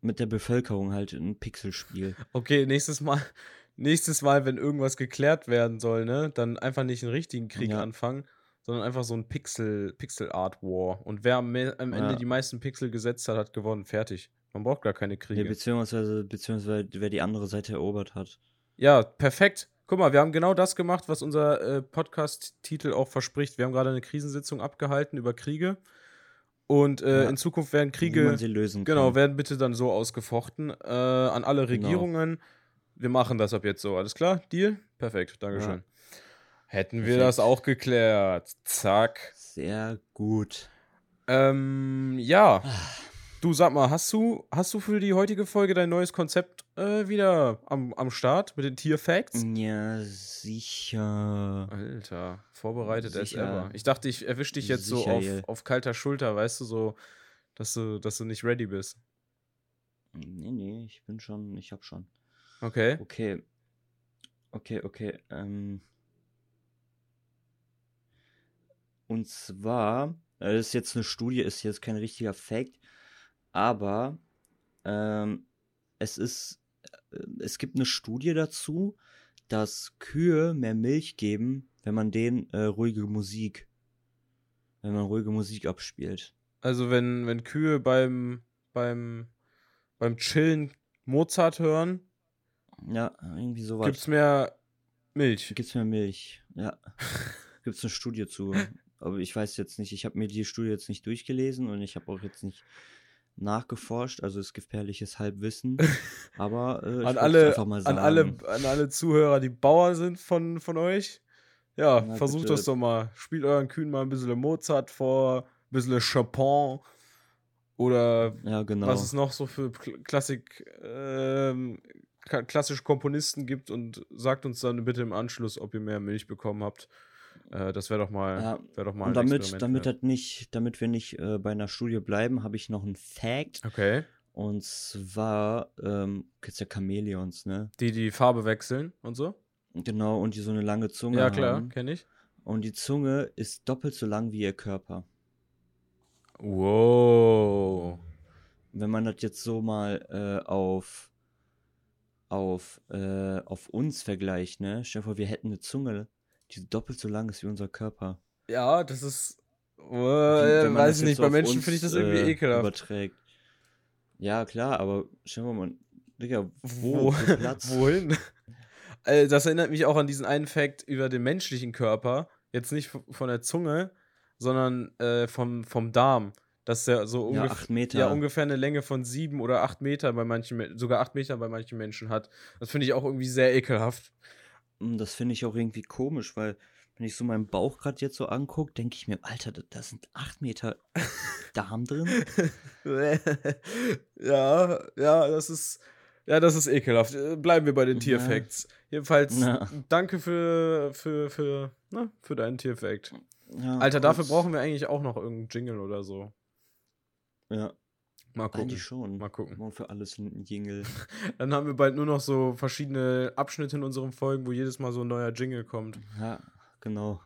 [0.00, 2.14] mit der Bevölkerung halt ein Pixelspiel.
[2.32, 3.20] Okay, nächstes Mal
[3.76, 7.82] nächstes Mal, wenn irgendwas geklärt werden soll, ne, dann einfach nicht einen richtigen Krieg ja.
[7.82, 8.24] anfangen,
[8.62, 11.06] sondern einfach so ein Pixel, Pixel Art War.
[11.06, 12.16] Und wer am, am Ende ja.
[12.16, 13.84] die meisten Pixel gesetzt hat, hat gewonnen.
[13.84, 14.30] Fertig.
[14.52, 15.42] Man braucht gar keine Kriege.
[15.42, 18.40] Ja, beziehungsweise, beziehungsweise wer die andere Seite erobert hat.
[18.76, 19.68] Ja, perfekt.
[19.86, 23.58] Guck mal, wir haben genau das gemacht, was unser äh, Podcast-Titel auch verspricht.
[23.58, 25.76] Wir haben gerade eine Krisensitzung abgehalten über Kriege.
[26.66, 27.28] Und äh, ja.
[27.28, 28.22] in Zukunft werden Kriege.
[28.22, 30.70] Wie man sie lösen genau, werden bitte dann so ausgefochten.
[30.70, 31.86] Äh, an alle genau.
[31.86, 32.30] Regierungen.
[32.30, 32.44] Genau
[32.96, 33.96] wir machen das ab jetzt so.
[33.96, 34.42] Alles klar?
[34.52, 34.78] Deal?
[34.98, 35.70] Perfekt, Dankeschön.
[35.70, 36.18] Ja.
[36.66, 37.18] Hätten Perfekt.
[37.18, 38.50] wir das auch geklärt.
[38.64, 39.32] Zack.
[39.34, 40.70] Sehr gut.
[41.28, 42.62] Ähm, ja.
[43.40, 47.06] Du sag mal, hast du, hast du für die heutige Folge dein neues Konzept äh,
[47.06, 49.44] wieder am, am Start mit den Tier-Facts?
[49.54, 51.68] Ja, sicher.
[51.70, 53.22] Alter, vorbereitet sicher.
[53.22, 53.70] as ever.
[53.74, 56.94] Ich dachte, ich erwische dich jetzt sicher, so auf, auf kalter Schulter, weißt du, so,
[57.54, 58.96] dass du, dass du nicht ready bist.
[60.14, 62.06] Nee, nee, ich bin schon, ich hab schon.
[62.62, 62.96] Okay.
[63.00, 63.42] Okay.
[64.50, 65.18] Okay, okay.
[65.30, 65.82] Ähm.
[69.08, 72.80] Und zwar, äh, das ist jetzt eine Studie, ist jetzt kein richtiger Fact,
[73.56, 74.18] aber
[74.84, 75.46] ähm,
[75.98, 76.60] es ist,
[77.10, 78.96] äh, es gibt eine Studie dazu,
[79.48, 83.66] dass Kühe mehr Milch geben, wenn man denen äh, ruhige Musik,
[84.82, 86.34] wenn man ruhige Musik abspielt.
[86.60, 88.42] Also wenn, wenn Kühe beim,
[88.74, 89.28] beim,
[89.98, 90.74] beim Chillen
[91.06, 92.00] Mozart hören,
[92.92, 93.86] ja, irgendwie sowas.
[93.86, 94.58] Gibt's mehr
[95.14, 95.54] Milch?
[95.54, 96.76] Gibt's mehr Milch, ja.
[97.64, 98.54] Gibt's eine Studie zu.
[98.98, 101.96] Aber ich weiß jetzt nicht, ich habe mir die Studie jetzt nicht durchgelesen und ich
[101.96, 102.62] habe auch jetzt nicht
[103.36, 105.76] nachgeforscht, also ist gefährliches Halbwissen.
[106.38, 111.20] Aber äh, an, alle, an, alle, an alle Zuhörer, die Bauer sind von, von euch,
[111.76, 112.54] ja, Na, versucht bitte.
[112.54, 113.10] das doch mal.
[113.14, 116.78] Spielt euren Kühen mal ein bisschen Mozart vor, ein bisschen Chopin
[117.76, 118.86] oder ja, genau.
[118.86, 121.78] was es noch so für Klassik, ähm,
[122.24, 126.64] klassische Komponisten gibt und sagt uns dann bitte im Anschluss, ob ihr mehr Milch bekommen
[126.64, 126.88] habt.
[127.50, 130.80] Äh, das wäre doch mal, ja, wär doch mal und damit, damit, das nicht, damit
[130.80, 133.60] wir nicht äh, bei einer Studie bleiben, habe ich noch einen Fact.
[133.64, 134.04] Okay.
[134.32, 137.70] Und zwar, ähm, kennst ja Chamäleons, ne?
[137.80, 139.40] Die die Farbe wechseln und so?
[139.72, 142.06] Genau, und die so eine lange Zunge Ja, klar, kenne ich.
[142.44, 145.04] Und die Zunge ist doppelt so lang wie ihr Körper.
[146.38, 147.98] Wow.
[148.72, 151.10] Wenn man das jetzt so mal äh, auf
[152.28, 154.84] auf, äh, auf uns vergleicht, ne?
[154.84, 156.08] Stell dir vor, wir hätten eine Zunge,
[156.52, 158.18] die doppelt so lang ist wie unser Körper.
[158.48, 159.42] Ja, das ist.
[159.78, 162.60] Oh, wie, weiß ich nicht, bei Menschen finde ich das irgendwie äh, ekelhaft.
[162.60, 163.16] Überträgt.
[164.18, 165.72] Ja, klar, aber stell dir mal,
[166.18, 167.12] Digga, wo?
[167.12, 167.70] wo Platz?
[167.70, 168.16] Wohin?
[169.04, 172.28] Also, das erinnert mich auch an diesen einen Fakt über den menschlichen Körper.
[172.52, 173.90] Jetzt nicht von der Zunge,
[174.38, 176.32] sondern äh, vom, vom Darm
[176.66, 180.24] dass der so ja, ungef ja, ungefähr eine Länge von sieben oder acht Meter bei
[180.24, 182.28] manchen, sogar acht Meter bei manchen Menschen hat.
[182.58, 184.10] Das finde ich auch irgendwie sehr ekelhaft.
[184.80, 186.56] Hm, das finde ich auch irgendwie komisch, weil
[186.96, 190.08] wenn ich so meinen Bauch gerade jetzt so angucke, denke ich mir, Alter, da sind
[190.14, 190.76] acht Meter
[191.52, 192.08] Darm drin.
[192.84, 195.80] ja, ja, das ist,
[196.26, 197.14] ja, das ist ekelhaft.
[197.14, 198.66] Äh, bleiben wir bei den Tierfacts.
[198.90, 199.68] Jedenfalls, ja.
[199.88, 203.12] danke für, für, für, na, für deinen Tierfact.
[203.58, 206.32] Ja, Alter, dafür brauchen wir eigentlich auch noch irgendeinen Jingle oder so.
[207.50, 207.72] Ja.
[208.36, 208.60] Mal gucken.
[208.62, 209.16] Eigentlich schon.
[209.16, 209.56] Mal gucken.
[209.56, 210.82] Morgen für alles ein Jingle.
[211.38, 214.92] Dann haben wir bald nur noch so verschiedene Abschnitte in unseren Folgen, wo jedes Mal
[214.92, 215.98] so ein neuer Jingle kommt.
[216.20, 216.38] Ja,
[216.80, 217.22] genau.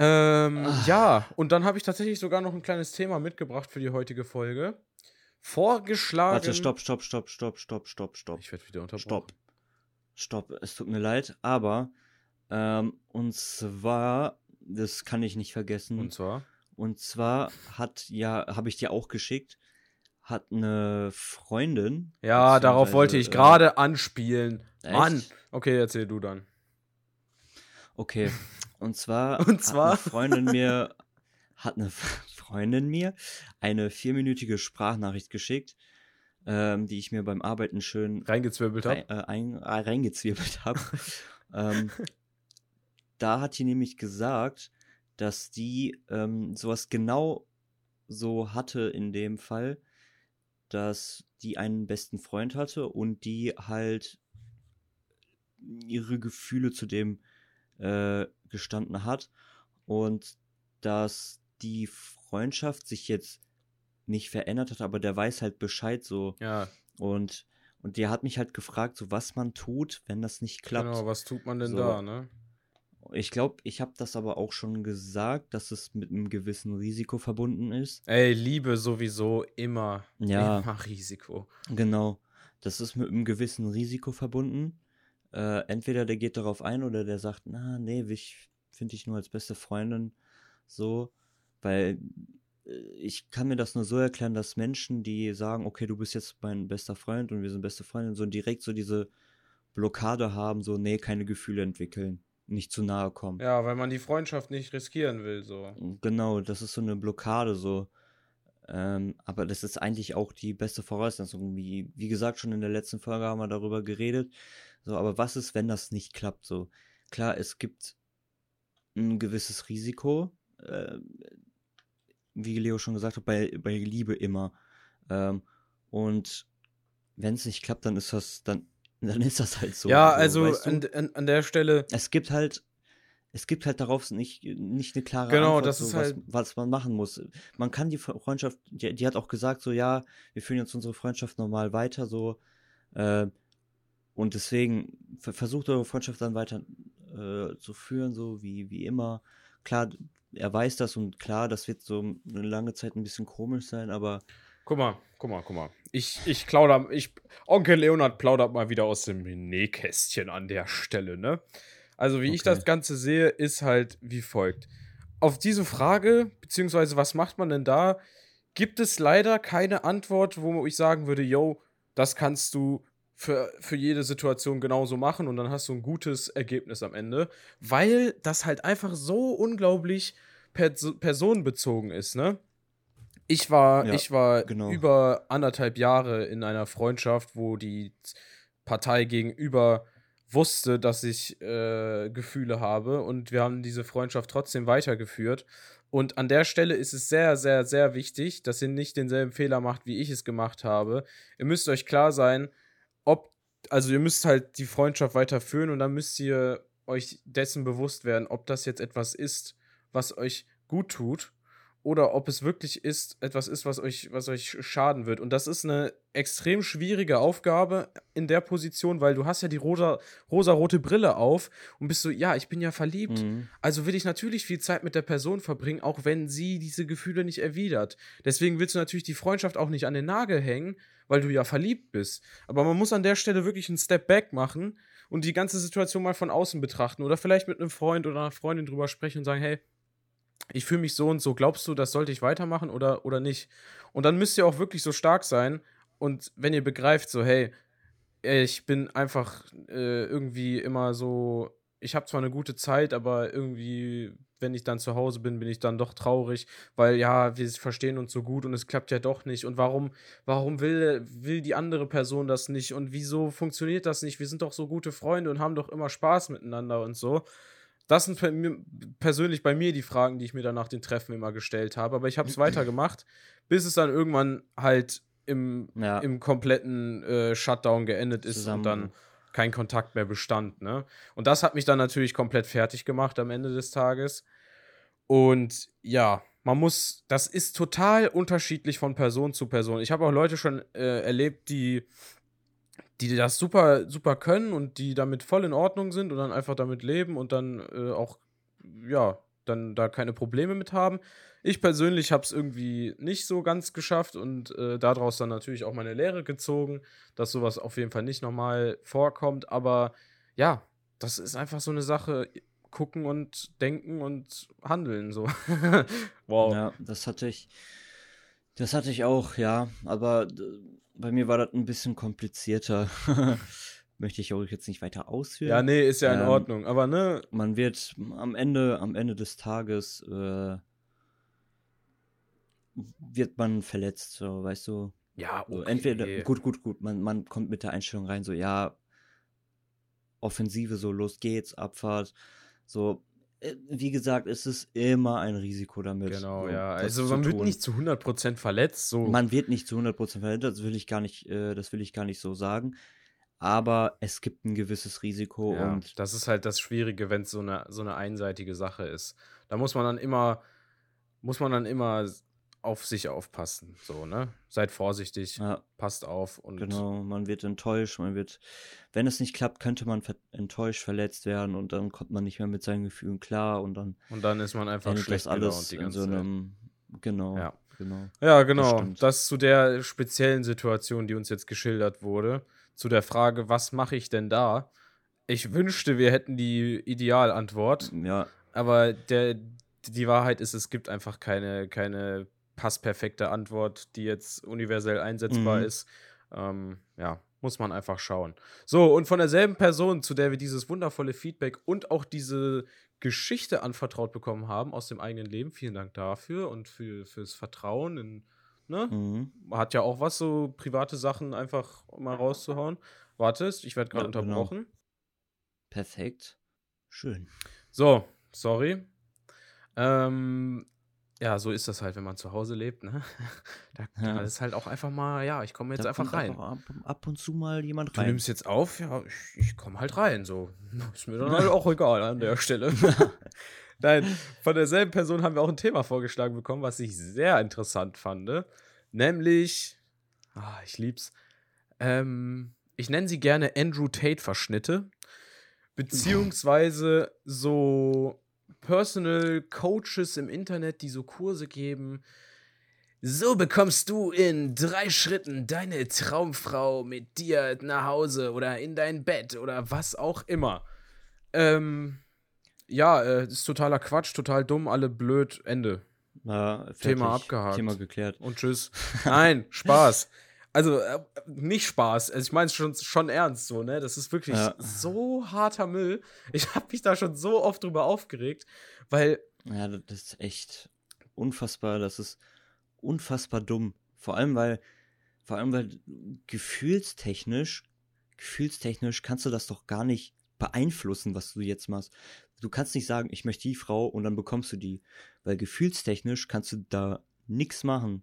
[0.00, 0.84] Ähm, ah.
[0.86, 4.24] ja, und dann habe ich tatsächlich sogar noch ein kleines Thema mitgebracht für die heutige
[4.24, 4.76] Folge.
[5.40, 6.34] Vorgeschlagen.
[6.34, 8.40] Warte, stopp, stopp, stopp, stopp, stopp, stopp, stopp.
[8.40, 9.00] Ich werde wieder unterbrochen.
[9.00, 9.32] Stopp.
[10.14, 11.90] Stopp, es tut mir leid, aber
[12.50, 16.00] ähm, und zwar, das kann ich nicht vergessen.
[16.00, 16.42] Und zwar?
[16.80, 19.58] Und zwar hat ja, habe ich dir auch geschickt,
[20.22, 22.14] hat eine Freundin.
[22.22, 24.66] Ja, darauf wollte ich gerade äh, anspielen.
[24.82, 24.94] Echt?
[24.94, 25.22] Mann.
[25.50, 26.46] Okay, erzähl du dann.
[27.96, 28.30] Okay.
[28.78, 29.90] Und zwar, Und zwar?
[29.90, 30.96] hat eine Freundin mir
[31.54, 31.90] hat eine
[32.34, 33.14] Freundin mir
[33.60, 35.76] eine vierminütige Sprachnachricht geschickt,
[36.46, 39.06] ähm, die ich mir beim Arbeiten schön reingezwirbelt habe.
[39.06, 40.80] Äh, äh, reingezwirbelt habe.
[41.52, 41.90] ähm,
[43.18, 44.70] da hat die nämlich gesagt,
[45.20, 47.46] dass die ähm, sowas genau
[48.08, 49.78] so hatte in dem Fall,
[50.70, 54.18] dass die einen besten Freund hatte und die halt
[55.86, 57.20] ihre Gefühle zu dem
[57.78, 59.30] äh, gestanden hat
[59.84, 60.38] und
[60.80, 63.42] dass die Freundschaft sich jetzt
[64.06, 66.36] nicht verändert hat, aber der weiß halt Bescheid so.
[66.40, 66.66] Ja.
[66.98, 67.46] Und
[67.82, 70.92] und der hat mich halt gefragt, so was man tut, wenn das nicht klappt.
[70.92, 71.78] Genau, was tut man denn so.
[71.78, 72.28] da, ne?
[73.12, 77.18] Ich glaube, ich habe das aber auch schon gesagt, dass es mit einem gewissen Risiko
[77.18, 78.06] verbunden ist.
[78.08, 80.04] Ey, Liebe sowieso immer.
[80.18, 80.60] Ja.
[80.60, 81.48] Immer Risiko.
[81.74, 82.20] Genau.
[82.60, 84.78] Das ist mit einem gewissen Risiko verbunden.
[85.32, 89.16] Äh, entweder der geht darauf ein oder der sagt, na, nee, ich finde dich nur
[89.16, 90.12] als beste Freundin.
[90.66, 91.12] So.
[91.62, 91.98] Weil
[92.66, 96.14] äh, ich kann mir das nur so erklären, dass Menschen, die sagen, okay, du bist
[96.14, 99.08] jetzt mein bester Freund und wir sind beste Freundin, so direkt so diese
[99.74, 103.40] Blockade haben, so, nee, keine Gefühle entwickeln nicht zu nahe kommen.
[103.40, 105.74] Ja, weil man die Freundschaft nicht riskieren will, so.
[106.00, 107.88] Genau, das ist so eine Blockade, so.
[108.68, 111.56] Ähm, aber das ist eigentlich auch die beste Voraussetzung.
[111.56, 114.32] Wie, wie gesagt, schon in der letzten Folge haben wir darüber geredet.
[114.84, 116.44] So, aber was ist, wenn das nicht klappt?
[116.44, 116.70] So,
[117.10, 117.96] klar, es gibt
[118.96, 120.30] ein gewisses Risiko.
[120.58, 120.98] Äh,
[122.34, 124.52] wie Leo schon gesagt hat, bei, bei Liebe immer.
[125.08, 125.42] Ähm,
[125.90, 126.46] und
[127.16, 128.66] wenn es nicht klappt, dann ist das, dann
[129.08, 129.88] dann ist das halt so.
[129.88, 130.70] Ja, also, also weißt du?
[130.70, 131.86] an, an, an, der Stelle.
[131.90, 132.62] Es gibt halt,
[133.32, 136.16] es gibt halt darauf nicht, nicht eine klare genau, Antwort, das so, ist was, halt
[136.26, 137.22] was man machen muss.
[137.56, 140.94] Man kann die Freundschaft, die, die, hat auch gesagt, so ja, wir führen jetzt unsere
[140.94, 142.38] Freundschaft normal weiter, so.
[142.94, 143.26] Äh,
[144.14, 146.62] und deswegen versucht eure Freundschaft dann weiter
[147.12, 149.22] äh, zu führen, so wie, wie immer.
[149.64, 149.88] Klar,
[150.32, 153.90] er weiß das und klar, das wird so eine lange Zeit ein bisschen komisch sein,
[153.90, 154.20] aber
[154.70, 155.70] Guck mal, guck mal, guck mal.
[155.90, 157.12] Ich, ich klauder, ich,
[157.48, 161.40] Onkel Leonard plaudert mal wieder aus dem Nähkästchen an der Stelle, ne?
[161.96, 162.36] Also, wie okay.
[162.36, 164.68] ich das Ganze sehe, ist halt wie folgt.
[165.18, 167.98] Auf diese Frage, beziehungsweise was macht man denn da,
[168.54, 171.60] gibt es leider keine Antwort, wo ich sagen würde, yo,
[171.96, 172.84] das kannst du
[173.16, 177.28] für, für jede Situation genauso machen und dann hast du ein gutes Ergebnis am Ende,
[177.58, 180.14] weil das halt einfach so unglaublich
[180.52, 182.38] pers personenbezogen ist, ne?
[183.30, 184.72] Ich war, ja, ich war genau.
[184.72, 187.92] über anderthalb Jahre in einer Freundschaft, wo die
[188.64, 189.86] Partei gegenüber
[190.28, 195.46] wusste, dass ich äh, Gefühle habe und wir haben diese Freundschaft trotzdem weitergeführt.
[195.90, 199.60] Und an der Stelle ist es sehr, sehr, sehr wichtig, dass ihr nicht denselben Fehler
[199.60, 201.04] macht, wie ich es gemacht habe.
[201.38, 202.48] Ihr müsst euch klar sein,
[203.04, 203.32] ob,
[203.68, 208.26] also ihr müsst halt die Freundschaft weiterführen und dann müsst ihr euch dessen bewusst werden,
[208.26, 209.54] ob das jetzt etwas ist,
[209.92, 211.32] was euch gut tut
[211.82, 215.18] oder ob es wirklich ist, etwas ist, was euch, was euch schaden wird.
[215.18, 219.56] Und das ist eine extrem schwierige Aufgabe in der Position, weil du hast ja die
[219.56, 219.98] rosa,
[220.30, 223.22] rosa-rote Brille auf und bist so, ja, ich bin ja verliebt.
[223.22, 223.48] Mhm.
[223.62, 227.24] Also will ich natürlich viel Zeit mit der Person verbringen, auch wenn sie diese Gefühle
[227.24, 227.96] nicht erwidert.
[228.24, 230.76] Deswegen willst du natürlich die Freundschaft auch nicht an den Nagel hängen,
[231.08, 232.22] weil du ja verliebt bist.
[232.46, 236.02] Aber man muss an der Stelle wirklich einen Step back machen und die ganze Situation
[236.02, 239.24] mal von außen betrachten oder vielleicht mit einem Freund oder einer Freundin drüber sprechen und
[239.24, 239.60] sagen, hey,
[240.52, 243.48] ich fühle mich so und so, glaubst du, das sollte ich weitermachen oder, oder nicht?
[243.92, 245.60] Und dann müsst ihr auch wirklich so stark sein
[245.98, 247.52] und wenn ihr begreift, so, hey,
[248.22, 251.50] ich bin einfach äh, irgendwie immer so,
[251.80, 255.48] ich habe zwar eine gute Zeit, aber irgendwie, wenn ich dann zu Hause bin, bin
[255.48, 258.98] ich dann doch traurig, weil ja, wir verstehen uns so gut und es klappt ja
[258.98, 259.44] doch nicht.
[259.46, 259.92] Und warum,
[260.26, 262.74] warum will, will die andere Person das nicht?
[262.74, 264.20] Und wieso funktioniert das nicht?
[264.20, 267.24] Wir sind doch so gute Freunde und haben doch immer Spaß miteinander und so.
[267.90, 268.20] Das sind
[269.00, 271.96] persönlich bei mir die Fragen, die ich mir dann nach den Treffen immer gestellt habe.
[271.96, 273.04] Aber ich habe es weitergemacht,
[273.48, 275.98] bis es dann irgendwann halt im, ja.
[275.98, 278.58] im kompletten äh, Shutdown geendet ist Zusammen.
[278.58, 278.92] und dann
[279.32, 280.62] kein Kontakt mehr bestand.
[280.62, 280.84] Ne?
[281.16, 284.22] Und das hat mich dann natürlich komplett fertig gemacht am Ende des Tages.
[285.08, 289.80] Und ja, man muss, das ist total unterschiedlich von Person zu Person.
[289.80, 291.82] Ich habe auch Leute schon äh, erlebt, die
[293.00, 296.54] die das super, super können und die damit voll in Ordnung sind und dann einfach
[296.54, 298.18] damit leben und dann äh, auch,
[298.88, 301.00] ja, dann da keine Probleme mit haben.
[301.42, 305.72] Ich persönlich habe es irgendwie nicht so ganz geschafft und äh, daraus dann natürlich auch
[305.72, 306.82] meine Lehre gezogen,
[307.14, 309.50] dass sowas auf jeden Fall nicht normal vorkommt.
[309.50, 309.92] Aber
[310.36, 310.62] ja,
[310.98, 312.28] das ist einfach so eine Sache,
[312.70, 315.26] gucken und denken und handeln so.
[316.26, 316.52] wow.
[316.52, 317.48] Ja, das hatte ich
[318.54, 319.68] Das hatte ich auch, ja.
[319.84, 320.28] Aber
[321.00, 322.88] bei mir war das ein bisschen komplizierter.
[323.98, 325.50] Möchte ich auch jetzt nicht weiter ausführen.
[325.50, 326.66] Ja, nee, ist ja in ähm, Ordnung.
[326.66, 327.22] Aber ne.
[327.30, 330.56] Man wird am Ende, am Ende des Tages äh,
[332.98, 334.92] wird man verletzt, so, weißt du.
[335.16, 335.54] Ja, okay.
[335.54, 338.76] So, entweder, gut, gut, gut, man, man kommt mit der Einstellung rein, so, ja,
[340.20, 342.14] Offensive, so, los geht's, Abfahrt,
[342.64, 343.02] so,
[343.68, 346.10] wie gesagt, es ist immer ein Risiko damit.
[346.10, 346.74] Genau, ja.
[346.74, 348.90] Also man wird nicht zu 100% verletzt.
[348.90, 349.06] So.
[349.06, 351.92] Man wird nicht zu 100% verletzt, das will ich gar nicht, äh, das will ich
[351.92, 352.76] gar nicht so sagen.
[353.38, 355.98] Aber es gibt ein gewisses Risiko ja, und.
[355.98, 359.16] Das ist halt das Schwierige, wenn es so eine, so eine einseitige Sache ist.
[359.48, 360.42] Da muss man dann immer,
[361.22, 362.06] muss man dann immer
[362.62, 363.74] auf sich aufpassen.
[363.82, 364.28] So, ne?
[364.48, 365.62] Seid vorsichtig, ja.
[365.78, 366.58] passt auf und.
[366.58, 368.40] Genau, man wird enttäuscht, man wird,
[368.92, 372.38] wenn es nicht klappt, könnte man ver enttäuscht, verletzt werden und dann kommt man nicht
[372.38, 373.96] mehr mit seinen Gefühlen klar und dann.
[374.10, 376.56] Und dann ist man einfach schlecht alles die ganze in so einem,
[376.90, 377.02] Zeit.
[377.02, 377.36] Genau.
[377.36, 377.52] Ja.
[377.78, 378.10] Genau.
[378.20, 378.82] Ja, genau.
[378.82, 382.44] Das, das zu der speziellen Situation, die uns jetzt geschildert wurde.
[382.74, 384.70] Zu der Frage, was mache ich denn da?
[385.26, 387.90] Ich wünschte, wir hätten die Idealantwort.
[388.04, 388.26] Ja.
[388.52, 389.36] Aber der,
[389.86, 392.26] die Wahrheit ist, es gibt einfach keine, keine
[392.60, 395.64] passperfekte Antwort, die jetzt universell einsetzbar mhm.
[395.64, 395.88] ist.
[396.30, 398.34] Ähm, ja, muss man einfach schauen.
[398.66, 402.66] So, und von derselben Person, zu der wir dieses wundervolle Feedback und auch diese
[403.00, 407.96] Geschichte anvertraut bekommen haben aus dem eigenen Leben, vielen Dank dafür und für, fürs Vertrauen.
[407.96, 408.24] In,
[408.68, 408.88] ne?
[408.88, 409.32] Mhm.
[409.50, 412.76] Hat ja auch was, so private Sachen einfach mal rauszuhauen.
[413.16, 414.20] Wartest, ich werde gerade ja, genau.
[414.20, 414.58] unterbrochen.
[414.58, 414.76] Genau.
[415.70, 416.36] Perfekt.
[416.90, 417.26] Schön.
[417.70, 418.84] So, sorry.
[419.76, 420.66] Ähm,
[421.20, 423.02] ja, so ist das halt, wenn man zu Hause lebt, ne?
[423.74, 424.14] Da, ja.
[424.14, 426.36] da ist halt auch einfach mal, ja, ich komme jetzt da einfach rein.
[426.36, 428.06] Ab, ab, und zu mal jemand rein.
[428.06, 430.50] Du nimmst jetzt auf, ja, ich, ich komme halt rein, so.
[430.94, 432.72] Ist mir dann halt auch egal an der Stelle.
[433.78, 434.04] Nein,
[434.42, 438.30] von derselben Person haben wir auch ein Thema vorgeschlagen bekommen, was ich sehr interessant fand.
[438.92, 439.78] Nämlich,
[440.34, 441.12] ah, ich lieb's,
[441.78, 444.90] ähm, ich nenne sie gerne Andrew Tate-Verschnitte.
[445.76, 448.19] Beziehungsweise so
[448.60, 452.02] Personal Coaches im Internet, die so Kurse geben.
[453.02, 459.04] So bekommst du in drei Schritten deine Traumfrau mit dir nach Hause oder in dein
[459.04, 460.64] Bett oder was auch immer.
[461.32, 461.98] Ähm,
[462.66, 465.82] ja, äh, ist totaler Quatsch, total dumm, alle blöd, Ende.
[466.24, 467.56] Na, Thema abgehakt.
[467.56, 468.20] Thema geklärt.
[468.20, 468.70] Und tschüss.
[469.04, 470.08] Nein, Spaß.
[470.52, 472.10] Also äh, nicht Spaß.
[472.10, 473.80] Also ich meine es schon, schon ernst so, ne?
[473.80, 474.54] Das ist wirklich ja.
[474.58, 476.02] so harter Müll.
[476.32, 478.46] Ich habe mich da schon so oft drüber aufgeregt,
[478.88, 479.20] weil.
[479.44, 480.68] Ja, das ist echt
[481.14, 481.78] unfassbar.
[481.78, 482.18] Das ist
[482.78, 483.74] unfassbar dumm.
[483.96, 484.60] Vor allem, weil,
[485.22, 485.80] vor allem, weil
[486.26, 487.62] gefühlstechnisch,
[488.16, 491.92] gefühlstechnisch kannst du das doch gar nicht beeinflussen, was du jetzt machst.
[492.40, 494.80] Du kannst nicht sagen, ich möchte die Frau und dann bekommst du die.
[495.22, 498.02] Weil gefühlstechnisch kannst du da nichts machen.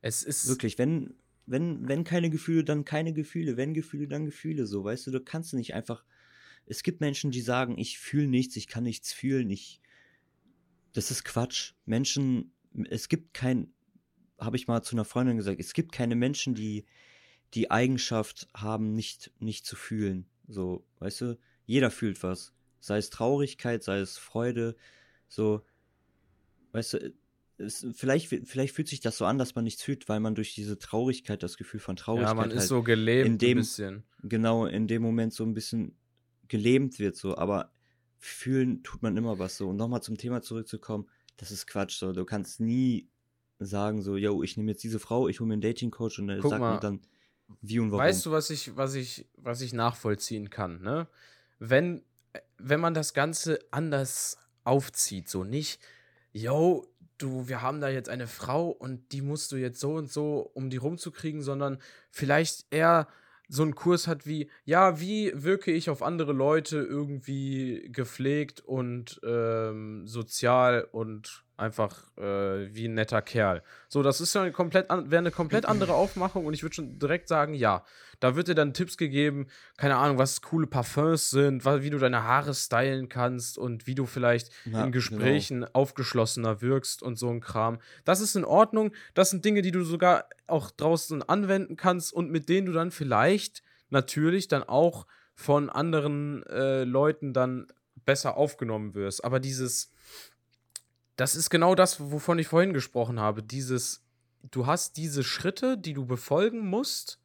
[0.00, 0.48] Es ist.
[0.48, 1.14] Wirklich, wenn,
[1.46, 3.56] wenn, wenn keine Gefühle, dann keine Gefühle.
[3.56, 4.66] Wenn Gefühle, dann Gefühle.
[4.66, 6.04] So, weißt du, du kannst nicht einfach.
[6.66, 9.80] Es gibt Menschen, die sagen, ich fühle nichts, ich kann nichts fühlen, ich.
[10.92, 11.74] Das ist Quatsch.
[11.84, 12.52] Menschen,
[12.90, 13.72] es gibt kein,
[14.38, 16.86] habe ich mal zu einer Freundin gesagt, es gibt keine Menschen, die
[17.54, 20.26] die Eigenschaft haben, nicht, nicht zu fühlen.
[20.48, 22.54] So, weißt du, jeder fühlt was.
[22.80, 24.76] Sei es Traurigkeit, sei es Freude,
[25.28, 25.64] so,
[26.72, 27.14] weißt du,
[27.58, 30.54] es, vielleicht, vielleicht fühlt sich das so an, dass man nichts fühlt, weil man durch
[30.54, 32.30] diese Traurigkeit, das Gefühl von Traurigkeit.
[32.30, 34.04] Ja, man ist halt so gelähmt in dem, ein bisschen.
[34.22, 35.96] Genau, in dem Moment so ein bisschen
[36.48, 37.72] gelähmt wird, so, aber
[38.18, 39.68] fühlen tut man immer was so.
[39.68, 42.12] Und nochmal zum Thema zurückzukommen, das ist Quatsch, so.
[42.12, 43.08] Du kannst nie
[43.58, 46.42] sagen, so, yo, ich nehme jetzt diese Frau, ich hole mir einen Dating-Coach und er
[46.42, 47.00] sagt mir dann,
[47.60, 48.04] wie und warum.
[48.04, 51.08] Weißt du, was ich, was ich, was ich nachvollziehen kann, ne?
[51.58, 52.02] Wenn,
[52.58, 55.80] wenn man das Ganze anders aufzieht, so nicht,
[56.32, 56.86] yo,
[57.18, 60.50] du, wir haben da jetzt eine Frau und die musst du jetzt so und so,
[60.54, 61.78] um die rumzukriegen, sondern
[62.10, 63.08] vielleicht eher
[63.48, 69.20] so einen Kurs hat wie, ja, wie wirke ich auf andere Leute irgendwie gepflegt und
[69.24, 73.62] ähm, sozial und einfach äh, wie ein netter Kerl.
[73.88, 76.98] So, das ist ja eine komplett wäre eine komplett andere Aufmachung und ich würde schon
[76.98, 77.84] direkt sagen, ja.
[78.18, 82.22] Da wird dir dann Tipps gegeben, keine Ahnung, was coole Parfums sind, wie du deine
[82.22, 85.70] Haare stylen kannst und wie du vielleicht ja, in Gesprächen genau.
[85.74, 87.78] aufgeschlossener wirkst und so ein Kram.
[88.06, 88.92] Das ist in Ordnung.
[89.12, 92.90] Das sind Dinge, die du sogar auch draußen anwenden kannst und mit denen du dann
[92.90, 97.66] vielleicht natürlich dann auch von anderen äh, Leuten dann
[98.06, 99.24] besser aufgenommen wirst.
[99.24, 99.92] Aber dieses
[101.16, 103.42] das ist genau das, wovon ich vorhin gesprochen habe.
[103.42, 104.04] Dieses,
[104.50, 107.18] du hast diese Schritte, die du befolgen musst,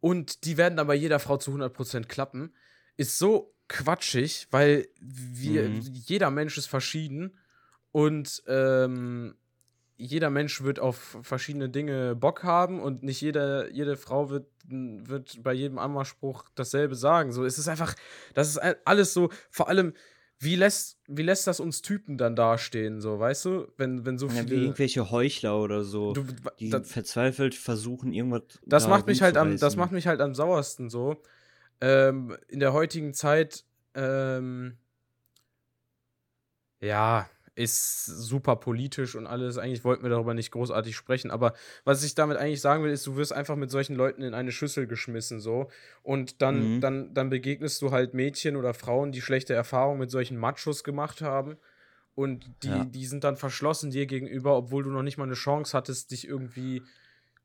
[0.00, 2.54] und die werden dann bei jeder Frau zu 100% klappen,
[2.96, 5.80] ist so quatschig, weil wir, mhm.
[5.80, 7.38] jeder Mensch ist verschieden
[7.92, 9.34] und ähm,
[9.96, 15.42] jeder Mensch wird auf verschiedene Dinge Bock haben und nicht jeder, jede Frau wird, wird
[15.42, 17.32] bei jedem Anmachspruch dasselbe sagen.
[17.32, 17.94] So, es ist einfach,
[18.34, 19.94] das ist alles so, vor allem,
[20.38, 23.68] wie lässt, wie lässt das uns Typen dann dastehen, so, weißt du?
[23.76, 24.42] Wenn, wenn so viele.
[24.42, 26.24] Ja, wie irgendwelche Heuchler oder so, du,
[26.58, 28.42] die das, verzweifelt versuchen, irgendwas.
[28.64, 31.16] Das da macht mich halt am, das macht mich halt am sauersten so.
[31.80, 34.76] Ähm, in der heutigen Zeit, ähm,
[36.80, 39.56] ja, ist super politisch und alles.
[39.56, 41.30] Eigentlich wollten wir darüber nicht großartig sprechen.
[41.30, 44.34] Aber was ich damit eigentlich sagen will, ist, du wirst einfach mit solchen Leuten in
[44.34, 45.68] eine Schüssel geschmissen, so.
[46.02, 46.80] Und dann, mhm.
[46.82, 51.22] dann, dann begegnest du halt Mädchen oder Frauen, die schlechte Erfahrungen mit solchen Machos gemacht
[51.22, 51.56] haben.
[52.14, 52.84] Und die, ja.
[52.84, 56.28] die sind dann verschlossen dir gegenüber, obwohl du noch nicht mal eine Chance hattest, dich
[56.28, 56.82] irgendwie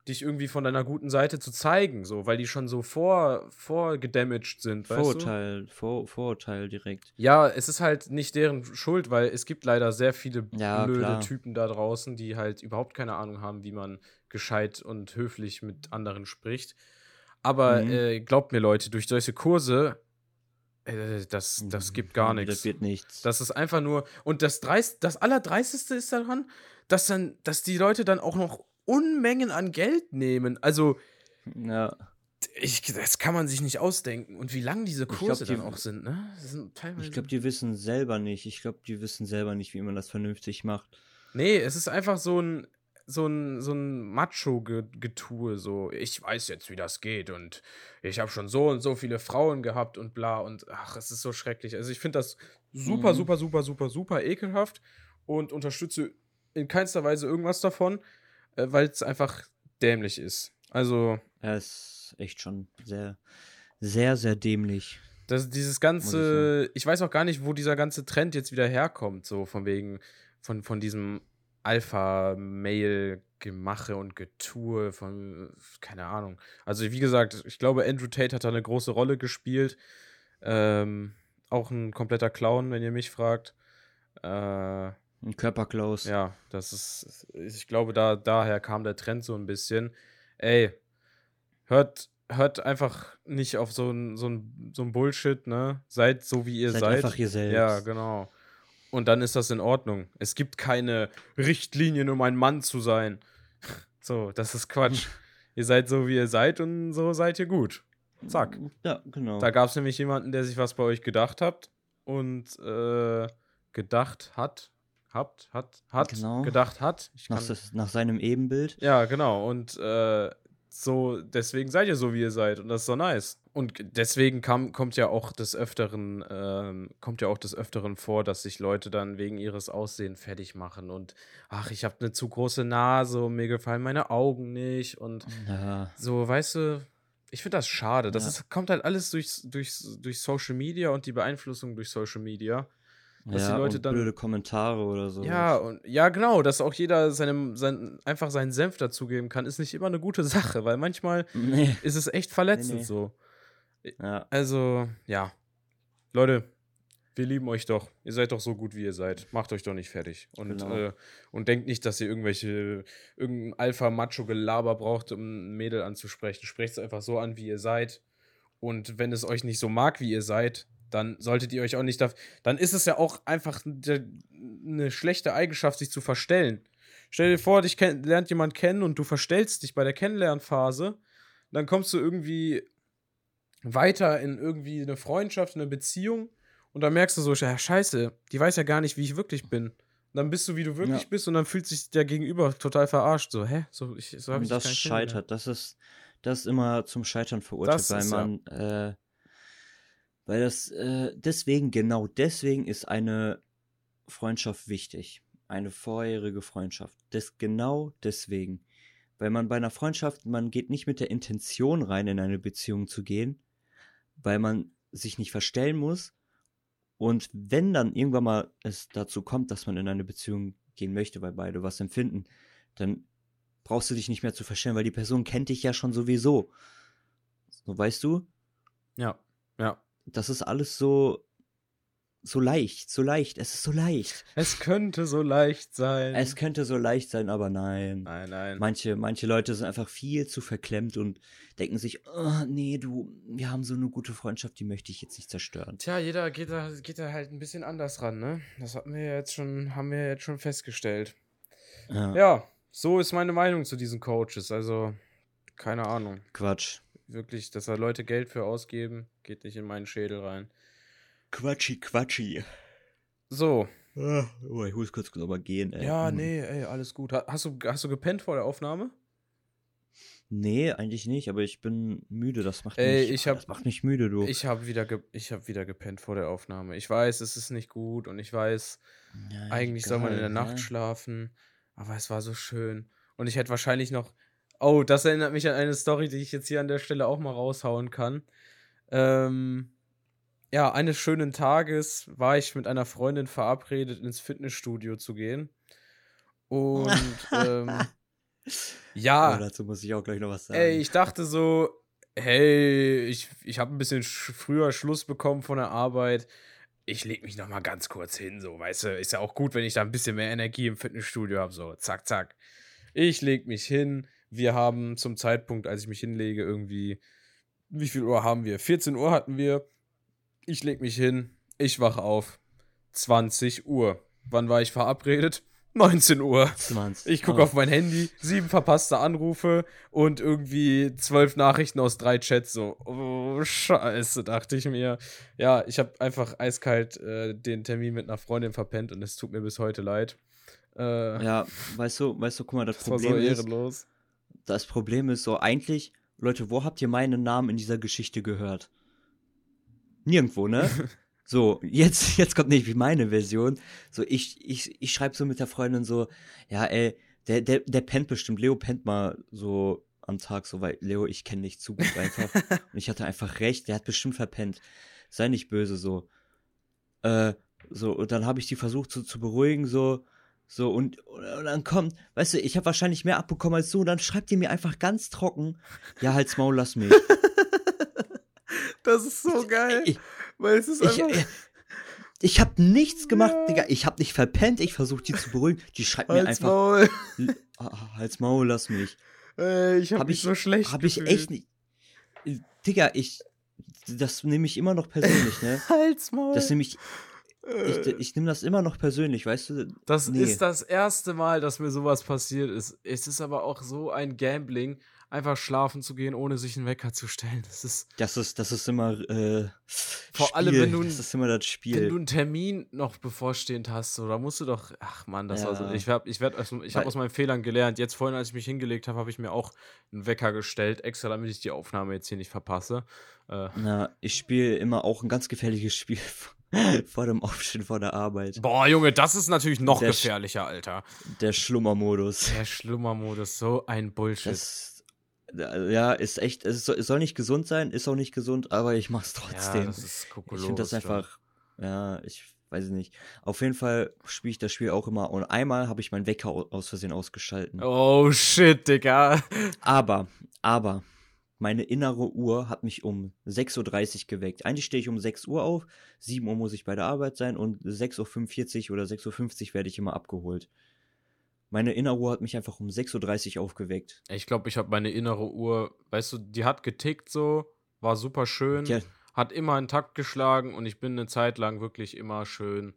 [0.07, 4.61] dich irgendwie von deiner guten Seite zu zeigen, so, weil die schon so vor, vorgedamaged
[4.61, 7.13] sind, Vorurteil, Vor, Vorurteil direkt.
[7.17, 10.99] Ja, es ist halt nicht deren Schuld, weil es gibt leider sehr viele ja, blöde
[10.99, 11.21] klar.
[11.21, 15.91] Typen da draußen, die halt überhaupt keine Ahnung haben, wie man gescheit und höflich mit
[15.93, 16.75] anderen spricht.
[17.43, 17.91] Aber mhm.
[17.91, 19.99] äh, glaubt mir, Leute, durch solche Kurse
[20.85, 22.55] äh, das, das gibt gar nichts.
[22.55, 23.21] Das wird nichts.
[23.21, 24.05] Das ist einfach nur.
[24.23, 26.49] Und das, Dreist, das Allerdreisteste ist daran,
[26.87, 30.61] dass dann, dass die Leute dann auch noch Unmengen an Geld nehmen.
[30.61, 30.97] Also,
[31.55, 31.95] ja.
[32.55, 34.35] Ich, das kann man sich nicht ausdenken.
[34.35, 36.33] Und wie lang diese Kurse glaub, die, dann auch sind, ne?
[36.37, 38.45] Sind ich glaube, die wissen selber nicht.
[38.45, 40.89] Ich glaube, die wissen selber nicht, wie man das vernünftig macht.
[41.33, 42.67] Nee, es ist einfach so ein,
[43.05, 47.61] so ein, so ein Macho-Getue, so, ich weiß jetzt, wie das geht und
[48.01, 51.21] ich habe schon so und so viele Frauen gehabt und bla und ach, es ist
[51.21, 51.75] so schrecklich.
[51.75, 52.37] Also ich finde das
[52.73, 53.17] super, mhm.
[53.17, 54.81] super, super, super, super ekelhaft
[55.25, 56.13] und unterstütze
[56.53, 57.99] in keinster Weise irgendwas davon
[58.55, 59.43] äh, weil es einfach
[59.81, 60.53] dämlich ist.
[60.69, 61.19] Also.
[61.41, 63.17] Er ist echt schon sehr,
[63.79, 64.99] sehr, sehr dämlich.
[65.27, 68.67] Das, dieses ganze, ich, ich, weiß auch gar nicht, wo dieser ganze Trend jetzt wieder
[68.67, 69.99] herkommt, so von wegen,
[70.41, 71.21] von, von diesem
[71.63, 76.39] Alpha-Mail-Gemache und Getue von, keine Ahnung.
[76.65, 79.77] Also, wie gesagt, ich glaube, Andrew Tate hat da eine große Rolle gespielt.
[80.41, 81.13] Ähm,
[81.49, 83.55] auch ein kompletter Clown, wenn ihr mich fragt.
[84.23, 84.91] Äh,
[85.37, 86.05] Körperklaus.
[86.05, 89.91] Ja, das ist, ich glaube, da, daher kam der Trend so ein bisschen.
[90.37, 90.71] Ey,
[91.65, 95.81] hört, hört einfach nicht auf so ein, so ein, so ein Bullshit, ne?
[95.87, 96.81] Seid so, wie ihr seid.
[96.81, 96.95] seid.
[96.95, 97.53] einfach ihr selbst.
[97.53, 98.31] Ja, genau.
[98.89, 100.07] Und dann ist das in Ordnung.
[100.19, 103.19] Es gibt keine Richtlinien, um ein Mann zu sein.
[104.03, 105.05] So, das ist Quatsch.
[105.55, 107.83] ihr seid so, wie ihr seid und so seid ihr gut.
[108.25, 108.57] Zack.
[108.83, 109.37] Ja, genau.
[109.37, 111.69] Da gab es nämlich jemanden, der sich was bei euch gedacht hat
[112.03, 113.27] und äh,
[113.73, 114.71] gedacht hat,
[115.13, 116.41] habt, hat, hat, genau.
[116.41, 117.11] gedacht hat.
[117.29, 118.77] Nach, das, nach, seinem Ebenbild.
[118.81, 119.47] Ja, genau.
[119.49, 120.29] Und äh,
[120.73, 122.59] so, deswegen seid ihr so, wie ihr seid.
[122.59, 123.41] Und das ist so nice.
[123.53, 128.23] Und deswegen kam, kommt ja auch des Öfteren, ähm, kommt ja auch des Öfteren vor,
[128.23, 131.13] dass sich Leute dann wegen ihres Aussehens fertig machen und
[131.49, 135.91] ach, ich habe eine zu große Nase und mir gefallen meine Augen nicht und ja.
[135.97, 136.87] so, weißt du,
[137.31, 138.11] ich finde das schade.
[138.11, 138.29] Das ja.
[138.29, 142.67] ist, kommt halt alles durch, durch, durch Social Media und die Beeinflussung durch Social Media.
[143.25, 143.93] Dass ja, die Leute dann.
[143.93, 145.23] Blöde Kommentare oder so.
[145.23, 149.59] Ja, und ja, genau, dass auch jeder seinem, sein, einfach seinen Senf dazugeben kann, ist
[149.59, 151.75] nicht immer eine gute Sache, weil manchmal nee.
[151.83, 152.83] ist es echt verletzend nee, nee.
[152.83, 153.11] so.
[153.99, 154.25] Ja.
[154.29, 155.31] Also, ja.
[156.13, 156.43] Leute,
[157.15, 157.91] wir lieben euch doch.
[158.03, 159.27] Ihr seid doch so gut, wie ihr seid.
[159.31, 160.29] Macht euch doch nicht fertig.
[160.37, 160.75] Und, genau.
[160.75, 160.93] äh,
[161.31, 162.85] und denkt nicht, dass ihr irgendwelche,
[163.17, 166.45] irgendein Alpha-Macho-Gelaber braucht, um ein Mädel anzusprechen.
[166.45, 168.01] Sprecht es einfach so an, wie ihr seid.
[168.59, 171.83] Und wenn es euch nicht so mag, wie ihr seid, dann solltet ihr euch auch
[171.83, 172.17] nicht dafür.
[172.43, 176.61] Dann ist es ja auch einfach eine schlechte Eigenschaft, sich zu verstellen.
[177.09, 180.97] Stell dir vor, dich lernt jemand kennen und du verstellst dich bei der Kennenlernphase.
[181.51, 182.63] Dann kommst du irgendwie
[183.63, 186.29] weiter in irgendwie eine Freundschaft, eine Beziehung
[186.73, 189.49] und dann merkst du so, ja, scheiße, die weiß ja gar nicht, wie ich wirklich
[189.49, 189.67] bin.
[190.13, 191.07] Und dann bist du, wie du wirklich ja.
[191.09, 193.31] bist und dann fühlt sich der Gegenüber total verarscht.
[193.31, 193.65] So, hä?
[193.71, 195.31] So, ich, so und das scheitert.
[195.31, 195.77] Das ist,
[196.21, 198.89] das ist immer zum Scheitern verurteilt, weil man ja.
[198.89, 198.93] äh,
[200.25, 203.41] weil das, äh, deswegen, genau deswegen ist eine
[204.07, 205.21] Freundschaft wichtig.
[205.47, 206.97] Eine vorherige Freundschaft.
[207.09, 208.63] Das genau deswegen.
[209.17, 212.87] Weil man bei einer Freundschaft, man geht nicht mit der Intention rein, in eine Beziehung
[212.87, 213.39] zu gehen,
[214.15, 216.13] weil man sich nicht verstellen muss.
[216.97, 221.21] Und wenn dann irgendwann mal es dazu kommt, dass man in eine Beziehung gehen möchte,
[221.21, 222.25] weil beide was empfinden,
[222.75, 223.05] dann
[223.63, 226.51] brauchst du dich nicht mehr zu verstellen, weil die Person kennt dich ja schon sowieso.
[227.65, 228.27] So weißt du?
[228.97, 229.19] Ja,
[229.59, 231.25] ja das ist alles so
[232.23, 234.25] so leicht, so leicht, es ist so leicht.
[234.35, 236.13] Es könnte so leicht sein.
[236.13, 238.03] Es könnte so leicht sein, aber nein.
[238.03, 238.59] Nein, nein.
[238.59, 241.19] Manche, manche Leute sind einfach viel zu verklemmt und
[241.57, 245.17] denken sich, oh, nee, du, wir haben so eine gute Freundschaft, die möchte ich jetzt
[245.17, 245.79] nicht zerstören.
[245.79, 248.41] Tja, jeder geht da, geht da halt ein bisschen anders ran, ne?
[248.59, 251.15] Das hatten wir jetzt schon, haben wir jetzt schon festgestellt.
[251.89, 252.15] Ja.
[252.15, 254.51] ja, so ist meine Meinung zu diesen Coaches.
[254.51, 254.93] Also,
[255.55, 256.21] keine Ahnung.
[256.33, 256.81] Quatsch.
[257.11, 260.49] Wirklich, dass da Leute Geld für ausgeben, geht nicht in meinen Schädel rein.
[261.31, 262.43] Quatschi, Quatschi.
[263.29, 263.67] So.
[263.95, 265.85] Oh, ich muss kurz aber gehen, ey.
[265.85, 266.15] Ja, hm.
[266.15, 267.11] nee, ey, alles gut.
[267.11, 268.91] Hast du, hast du gepennt vor der Aufnahme?
[270.29, 272.43] Nee, eigentlich nicht, aber ich bin müde.
[272.43, 274.23] Das macht, ey, mich, ich hab, das macht mich müde, du.
[274.23, 276.77] Ich habe wieder, ge hab wieder gepennt vor der Aufnahme.
[276.77, 278.79] Ich weiß, es ist nicht gut und ich weiß,
[279.29, 280.29] ja, eigentlich egal, soll man in der?
[280.29, 281.31] Nacht schlafen,
[281.75, 282.89] aber es war so schön.
[283.17, 284.13] Und ich hätte wahrscheinlich noch.
[284.61, 287.17] Oh, das erinnert mich an eine Story, die ich jetzt hier an der Stelle auch
[287.17, 288.21] mal raushauen kann.
[288.91, 289.71] Ähm,
[290.53, 295.49] ja, eines schönen Tages war ich mit einer Freundin verabredet, ins Fitnessstudio zu gehen.
[296.47, 296.91] Und
[297.31, 297.71] ähm,
[298.93, 299.35] ja.
[299.35, 300.59] Oh, dazu muss ich auch gleich noch was sagen.
[300.59, 301.69] Ey, ich dachte so,
[302.15, 306.27] hey, ich, ich habe ein bisschen sch früher Schluss bekommen von der Arbeit.
[306.85, 309.55] Ich leg mich noch mal ganz kurz hin, so, weißt du, ist ja auch gut,
[309.55, 312.35] wenn ich da ein bisschen mehr Energie im Fitnessstudio habe, so, zack, zack.
[312.93, 314.05] Ich leg mich hin.
[314.31, 316.99] Wir haben zum Zeitpunkt, als ich mich hinlege, irgendwie,
[317.69, 318.59] wie viel Uhr haben wir?
[318.59, 319.67] 14 Uhr hatten wir.
[320.45, 322.39] Ich leg mich hin, ich wache auf.
[322.93, 324.03] 20 Uhr.
[324.23, 325.43] Wann war ich verabredet?
[325.73, 326.51] 19 Uhr.
[326.53, 327.11] 20.
[327.11, 327.43] Ich gucke oh.
[327.43, 332.51] auf mein Handy, sieben verpasste Anrufe und irgendwie zwölf Nachrichten aus drei Chats.
[332.51, 334.97] So, oh, scheiße, dachte ich mir.
[335.37, 339.31] Ja, ich habe einfach eiskalt äh, den Termin mit einer Freundin verpennt und es tut
[339.31, 340.17] mir bis heute leid.
[340.77, 341.45] Äh, ja,
[341.77, 343.75] weißt du, weißt du, guck mal, das, das Problem war so ehrenlos.
[343.75, 343.87] ist.
[344.45, 348.69] Das Problem ist so, eigentlich, Leute, wo habt ihr meinen Namen in dieser Geschichte gehört?
[350.05, 350.69] Nirgendwo, ne?
[351.25, 353.59] so, jetzt, jetzt kommt nicht wie meine Version.
[353.89, 356.07] So, ich, ich, ich schreibe so mit der Freundin so,
[356.49, 358.39] ja, ey, der, der, der pennt bestimmt.
[358.39, 362.33] Leo pennt mal so am Tag so, weil Leo, ich kenne dich zu gut einfach.
[362.73, 364.59] und ich hatte einfach recht, der hat bestimmt verpennt.
[365.09, 366.09] Sei nicht böse, so.
[367.03, 367.33] Äh,
[367.69, 370.05] so, und dann habe ich die versucht so, zu beruhigen, so,
[370.53, 373.85] so, und, und dann kommt, weißt du, ich habe wahrscheinlich mehr abbekommen als so, und
[373.85, 375.57] dann schreibt ihr mir einfach ganz trocken,
[376.01, 376.91] ja, halt's Maul, lass mich.
[378.83, 379.83] Das ist so geil.
[379.85, 379.99] Ich,
[380.39, 381.07] weil es ist einfach.
[381.07, 381.25] Ich,
[382.19, 383.45] ich habe nichts gemacht, ja.
[383.45, 383.65] Digga.
[383.67, 384.59] Ich habe nicht verpennt.
[384.59, 385.61] Ich versuche die zu beruhigen.
[385.77, 386.47] Die schreibt mir einfach.
[386.47, 386.89] Maul.
[387.95, 388.97] Halt's Maul, lass mich.
[389.37, 390.71] Äh, ich habe hab mich ich, so schlecht.
[390.71, 391.47] Habe ich echt nicht.
[392.65, 393.21] Digga, ich.
[393.87, 395.61] Das nehme ich immer noch persönlich, ne?
[395.69, 396.33] Halt's Maul.
[396.33, 396.77] Das nehme ich.
[397.43, 397.95] Ich, äh.
[397.97, 399.67] ich nehme das immer noch persönlich, weißt du?
[399.85, 400.21] Das nee.
[400.21, 402.77] ist das erste Mal, dass mir sowas passiert ist.
[402.83, 404.77] Es ist aber auch so ein Gambling
[405.11, 407.43] einfach schlafen zu gehen, ohne sich einen Wecker zu stellen.
[407.45, 407.89] Das ist.
[407.97, 408.91] Das ist, das ist immer.
[409.09, 410.35] Äh, vor Spiel.
[410.35, 411.75] allem, wenn du, das ist immer das Spiel.
[411.75, 414.71] wenn du einen Termin noch bevorstehend hast, so, da musst du doch.
[414.79, 415.47] Ach man, das ja.
[415.47, 415.69] war so.
[415.71, 417.77] Ich habe ich werd, ich hab aus meinen Fehlern gelernt.
[417.77, 419.51] Jetzt vorhin, als ich mich hingelegt habe, habe ich mir auch
[419.91, 422.85] einen Wecker gestellt, extra damit ich die Aufnahme jetzt hier nicht verpasse.
[423.27, 425.99] Äh, Na, ich spiele immer auch ein ganz gefährliches Spiel
[426.87, 428.41] vor dem Aufstehen vor der Arbeit.
[428.41, 430.83] Boah, Junge, das ist natürlich noch der gefährlicher, Alter.
[431.21, 432.31] Der Schlummermodus.
[432.37, 434.33] Der Schlummermodus, so ein Bullshit.
[434.33, 434.83] Das,
[435.33, 439.13] ja, ist echt, es soll nicht gesund sein, ist auch nicht gesund, aber ich mach's
[439.13, 439.61] trotzdem.
[439.61, 441.19] Ja, das ist ich finde das einfach,
[441.57, 441.95] ja.
[441.95, 442.93] ja, ich weiß nicht.
[443.21, 446.29] Auf jeden Fall spiele ich das Spiel auch immer und einmal habe ich meinen Wecker
[446.51, 447.63] aus Versehen ausgeschalten.
[447.63, 449.23] Oh shit, Digga.
[449.61, 450.07] Aber,
[450.41, 450.83] aber,
[451.41, 454.45] meine innere Uhr hat mich um 6.30 Uhr geweckt.
[454.45, 455.65] Eigentlich stehe ich um 6 Uhr auf,
[455.99, 459.67] 7 Uhr muss ich bei der Arbeit sein und 6.45 Uhr oder 6.50 Uhr werde
[459.67, 460.49] ich immer abgeholt.
[461.49, 464.03] Meine innere Uhr hat mich einfach um 6.30 Uhr aufgeweckt.
[464.09, 468.27] Ich glaube, ich habe meine innere Uhr, weißt du, die hat getickt so, war super
[468.27, 468.79] schön, ja.
[469.15, 472.75] hat immer einen Takt geschlagen und ich bin eine Zeit lang wirklich immer schön,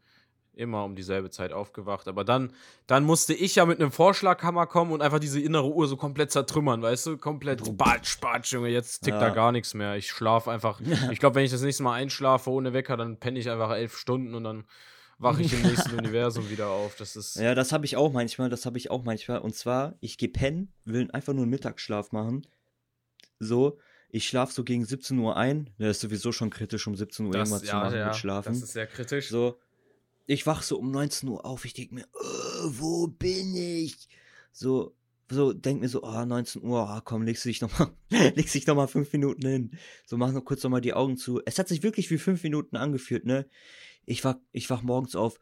[0.57, 2.09] immer um dieselbe Zeit aufgewacht.
[2.09, 2.53] Aber dann,
[2.87, 6.31] dann musste ich ja mit einem Vorschlaghammer kommen und einfach diese innere Uhr so komplett
[6.31, 7.19] zertrümmern, weißt du?
[7.19, 9.29] Komplett batsch, batsch, Junge, jetzt tickt ja.
[9.29, 9.97] da gar nichts mehr.
[9.97, 10.81] Ich schlafe einfach.
[11.11, 13.97] Ich glaube, wenn ich das nächste Mal einschlafe ohne Wecker, dann penne ich einfach elf
[13.97, 14.65] Stunden und dann
[15.19, 16.97] wache ich im nächsten Universum wieder auf.
[16.97, 17.37] Das ist.
[17.37, 19.39] Ja, das habe ich auch manchmal, das habe ich auch manchmal.
[19.39, 22.47] Und zwar, ich gehe pennen, will einfach nur einen Mittagsschlaf machen.
[23.39, 23.79] So,
[24.09, 25.71] ich schlafe so gegen 17 Uhr ein.
[25.79, 28.17] Das ist sowieso schon kritisch, um 17 Uhr das, irgendwas ja, zu machen ja, mit
[28.17, 28.53] Schlafen.
[28.53, 29.29] Das ist sehr kritisch.
[29.29, 29.59] So,
[30.27, 31.64] ich wache so um 19 Uhr auf.
[31.64, 34.09] Ich denke mir, oh, wo bin ich?
[34.53, 34.95] So,
[35.31, 38.66] so denk mir so, oh, 19 Uhr, oh, komm, legst du dich nochmal, legst dich
[38.66, 39.70] nochmal fünf Minuten hin.
[40.07, 41.41] So, mach noch kurz nochmal die Augen zu.
[41.45, 43.47] Es hat sich wirklich wie fünf Minuten angefühlt, ne?
[44.07, 45.39] Ich wach, ich wach morgens auf,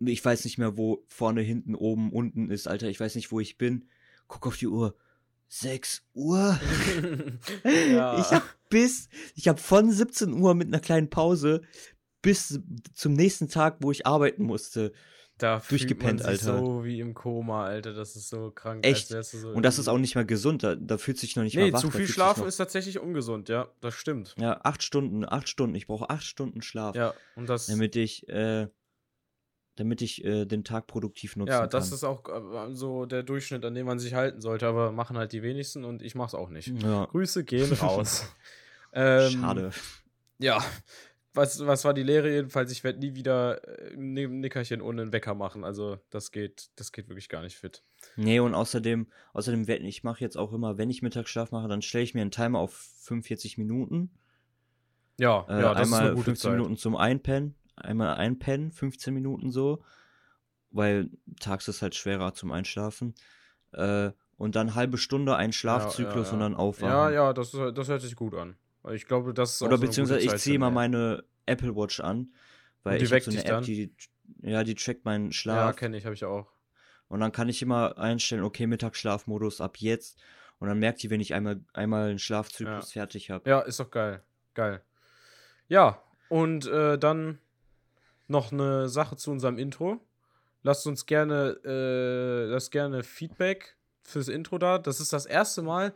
[0.00, 2.88] ich weiß nicht mehr, wo vorne, hinten, oben, unten ist, Alter.
[2.88, 3.88] Ich weiß nicht, wo ich bin.
[4.28, 4.96] Guck auf die Uhr.
[5.48, 6.58] 6 Uhr.
[7.64, 8.18] ja.
[8.18, 11.62] Ich hab bis, ich hab von 17 Uhr mit einer kleinen Pause
[12.22, 12.60] bis
[12.94, 14.92] zum nächsten Tag, wo ich arbeiten musste,
[15.38, 16.58] da durchgepennt, Alter.
[16.58, 17.92] So wie im Koma, Alter.
[17.92, 18.86] Das ist so krank.
[18.86, 19.08] Echt?
[19.08, 20.62] So und das ist auch nicht mehr gesund.
[20.62, 21.80] Da, da fühlt sich noch nicht nee, mal wach.
[21.80, 23.68] zu viel Schlafen ist tatsächlich ungesund, ja.
[23.80, 24.34] Das stimmt.
[24.38, 25.74] Ja, acht Stunden, acht Stunden.
[25.74, 26.94] Ich brauche acht Stunden Schlaf.
[26.94, 27.66] Ja, und das.
[27.66, 28.68] Damit ich, äh,
[29.74, 31.62] damit ich äh, den Tag produktiv nutzen kann.
[31.62, 31.94] Ja, das kann.
[31.94, 35.32] ist auch äh, so der Durchschnitt, an dem man sich halten sollte, aber machen halt
[35.32, 36.68] die wenigsten und ich mach's auch nicht.
[36.82, 37.06] Ja.
[37.06, 38.32] Grüße gehen raus.
[38.92, 39.70] ähm, Schade.
[40.38, 40.62] Ja,
[41.34, 42.70] was, was war die Lehre jedenfalls?
[42.72, 45.64] Ich werde nie wieder äh, ein Nickerchen ohne einen Wecker machen.
[45.64, 47.82] Also das geht, das geht wirklich gar nicht fit.
[48.16, 52.04] Nee, und außerdem, außerdem ich mache jetzt auch immer, wenn ich Mittagsschlaf mache, dann stelle
[52.04, 54.10] ich mir einen Timer auf 45 Minuten.
[55.18, 56.58] Ja, äh, ja, das einmal ist eine gute 15 Zeit.
[56.58, 59.82] Minuten zum Einpennen, einmal einpennen, 15 Minuten so,
[60.70, 61.10] weil
[61.40, 63.14] tags ist halt schwerer zum Einschlafen.
[63.72, 66.32] Äh, und dann halbe Stunde ein Schlafzyklus ja, ja, ja.
[66.32, 66.88] und dann aufwachen.
[66.88, 68.56] Ja, ja, das, das hört sich gut an.
[68.90, 72.32] Ich glaube, das ist Oder so beziehungsweise ich ziehe mal meine Apple Watch an,
[72.82, 73.94] weil ich habe so eine App, die,
[74.42, 75.56] ja, die trackt meinen Schlaf.
[75.56, 76.52] Ja, kenne ich, habe ich auch.
[77.08, 80.18] Und dann kann ich immer einstellen, okay, Mittagsschlafmodus ab jetzt.
[80.58, 83.00] Und dann merkt die, wenn ich einmal, einmal einen Schlafzyklus ja.
[83.02, 83.48] fertig habe.
[83.48, 84.22] Ja, ist doch geil.
[84.54, 84.80] Geil.
[85.68, 87.38] Ja, und äh, dann
[88.28, 90.00] noch eine Sache zu unserem Intro.
[90.62, 94.78] Lasst uns gerne, äh, lasst gerne Feedback fürs Intro da.
[94.78, 95.92] Das ist das erste Mal,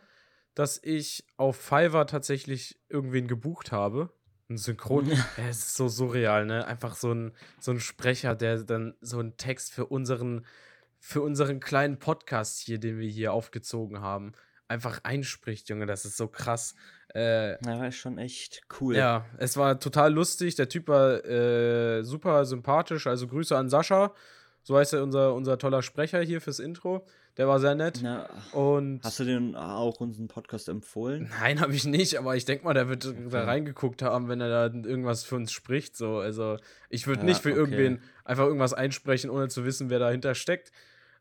[0.56, 4.10] dass ich auf Fiverr tatsächlich irgendwen gebucht habe.
[4.48, 5.10] Ein Synchron.
[5.36, 6.66] es ist so surreal, ne?
[6.66, 10.46] Einfach so ein, so ein Sprecher, der dann so einen Text für unseren,
[10.98, 14.32] für unseren kleinen Podcast hier, den wir hier aufgezogen haben,
[14.66, 15.84] einfach einspricht, Junge.
[15.84, 16.74] Das ist so krass.
[17.14, 18.96] Äh, ja, war schon echt cool.
[18.96, 20.54] Ja, es war total lustig.
[20.54, 23.06] Der Typ war äh, super sympathisch.
[23.06, 24.14] Also Grüße an Sascha.
[24.66, 27.06] So heißt er unser, unser toller Sprecher hier fürs Intro.
[27.36, 28.00] Der war sehr nett.
[28.02, 31.30] Na, und hast du den auch unseren Podcast empfohlen?
[31.38, 33.28] Nein, habe ich nicht, aber ich denke mal, der wird okay.
[33.30, 35.96] da reingeguckt haben, wenn er da irgendwas für uns spricht.
[35.96, 36.18] So.
[36.18, 36.56] Also
[36.90, 37.58] ich würde ja, nicht für okay.
[37.60, 40.72] irgendwen einfach irgendwas einsprechen, ohne zu wissen, wer dahinter steckt.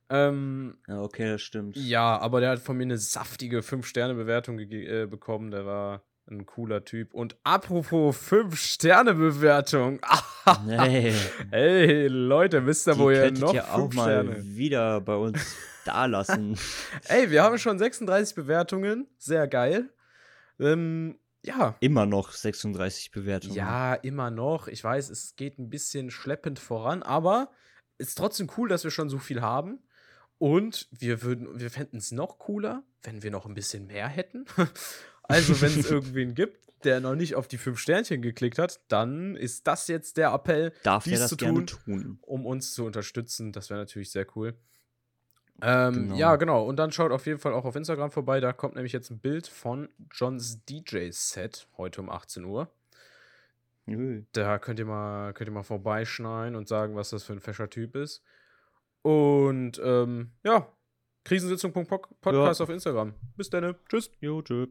[0.09, 1.77] Ähm, ja, okay, das stimmt.
[1.77, 5.51] Ja, aber der hat von mir eine saftige 5-Sterne-Bewertung äh, bekommen.
[5.51, 7.13] Der war ein cooler Typ.
[7.13, 9.99] Und apropos 5-Sterne-Bewertung.
[10.67, 11.13] hey.
[11.51, 14.31] hey, Leute, wisst ihr, wo ihr noch ihr auch Sterne?
[14.31, 15.55] mal wieder bei uns
[15.85, 16.57] da lassen.
[17.07, 19.07] Ey, wir haben schon 36 Bewertungen.
[19.17, 19.89] Sehr geil.
[20.59, 21.75] Ähm, ja.
[21.79, 23.55] Immer noch 36 Bewertungen.
[23.55, 24.67] Ja, immer noch.
[24.67, 27.51] Ich weiß, es geht ein bisschen schleppend voran, aber
[27.97, 29.79] es ist trotzdem cool, dass wir schon so viel haben.
[30.37, 34.45] Und wir würden, wir fänden es noch cooler, wenn wir noch ein bisschen mehr hätten.
[35.27, 39.35] also, wenn es irgendwen gibt, der noch nicht auf die fünf Sternchen geklickt hat, dann
[39.35, 43.51] ist das jetzt der Appell, Darf dies zu tun, tun, um uns zu unterstützen.
[43.51, 44.55] Das wäre natürlich sehr cool.
[45.61, 46.15] Ähm, genau.
[46.15, 46.65] Ja, genau.
[46.65, 48.39] Und dann schaut auf jeden Fall auch auf Instagram vorbei.
[48.39, 52.69] Da kommt nämlich jetzt ein Bild von Johns DJ-Set heute um 18 Uhr.
[53.85, 54.27] Mhm.
[54.33, 57.69] Da könnt ihr, mal, könnt ihr mal vorbeischneiden und sagen, was das für ein fescher
[57.69, 58.21] Typ ist.
[59.01, 60.67] Und ähm, ja,
[61.23, 62.63] Krisensitzung.podcast ja.
[62.63, 63.13] auf Instagram.
[63.35, 63.75] Bis dann.
[63.87, 64.11] Tschüss.
[64.19, 64.69] Jo, tschüss.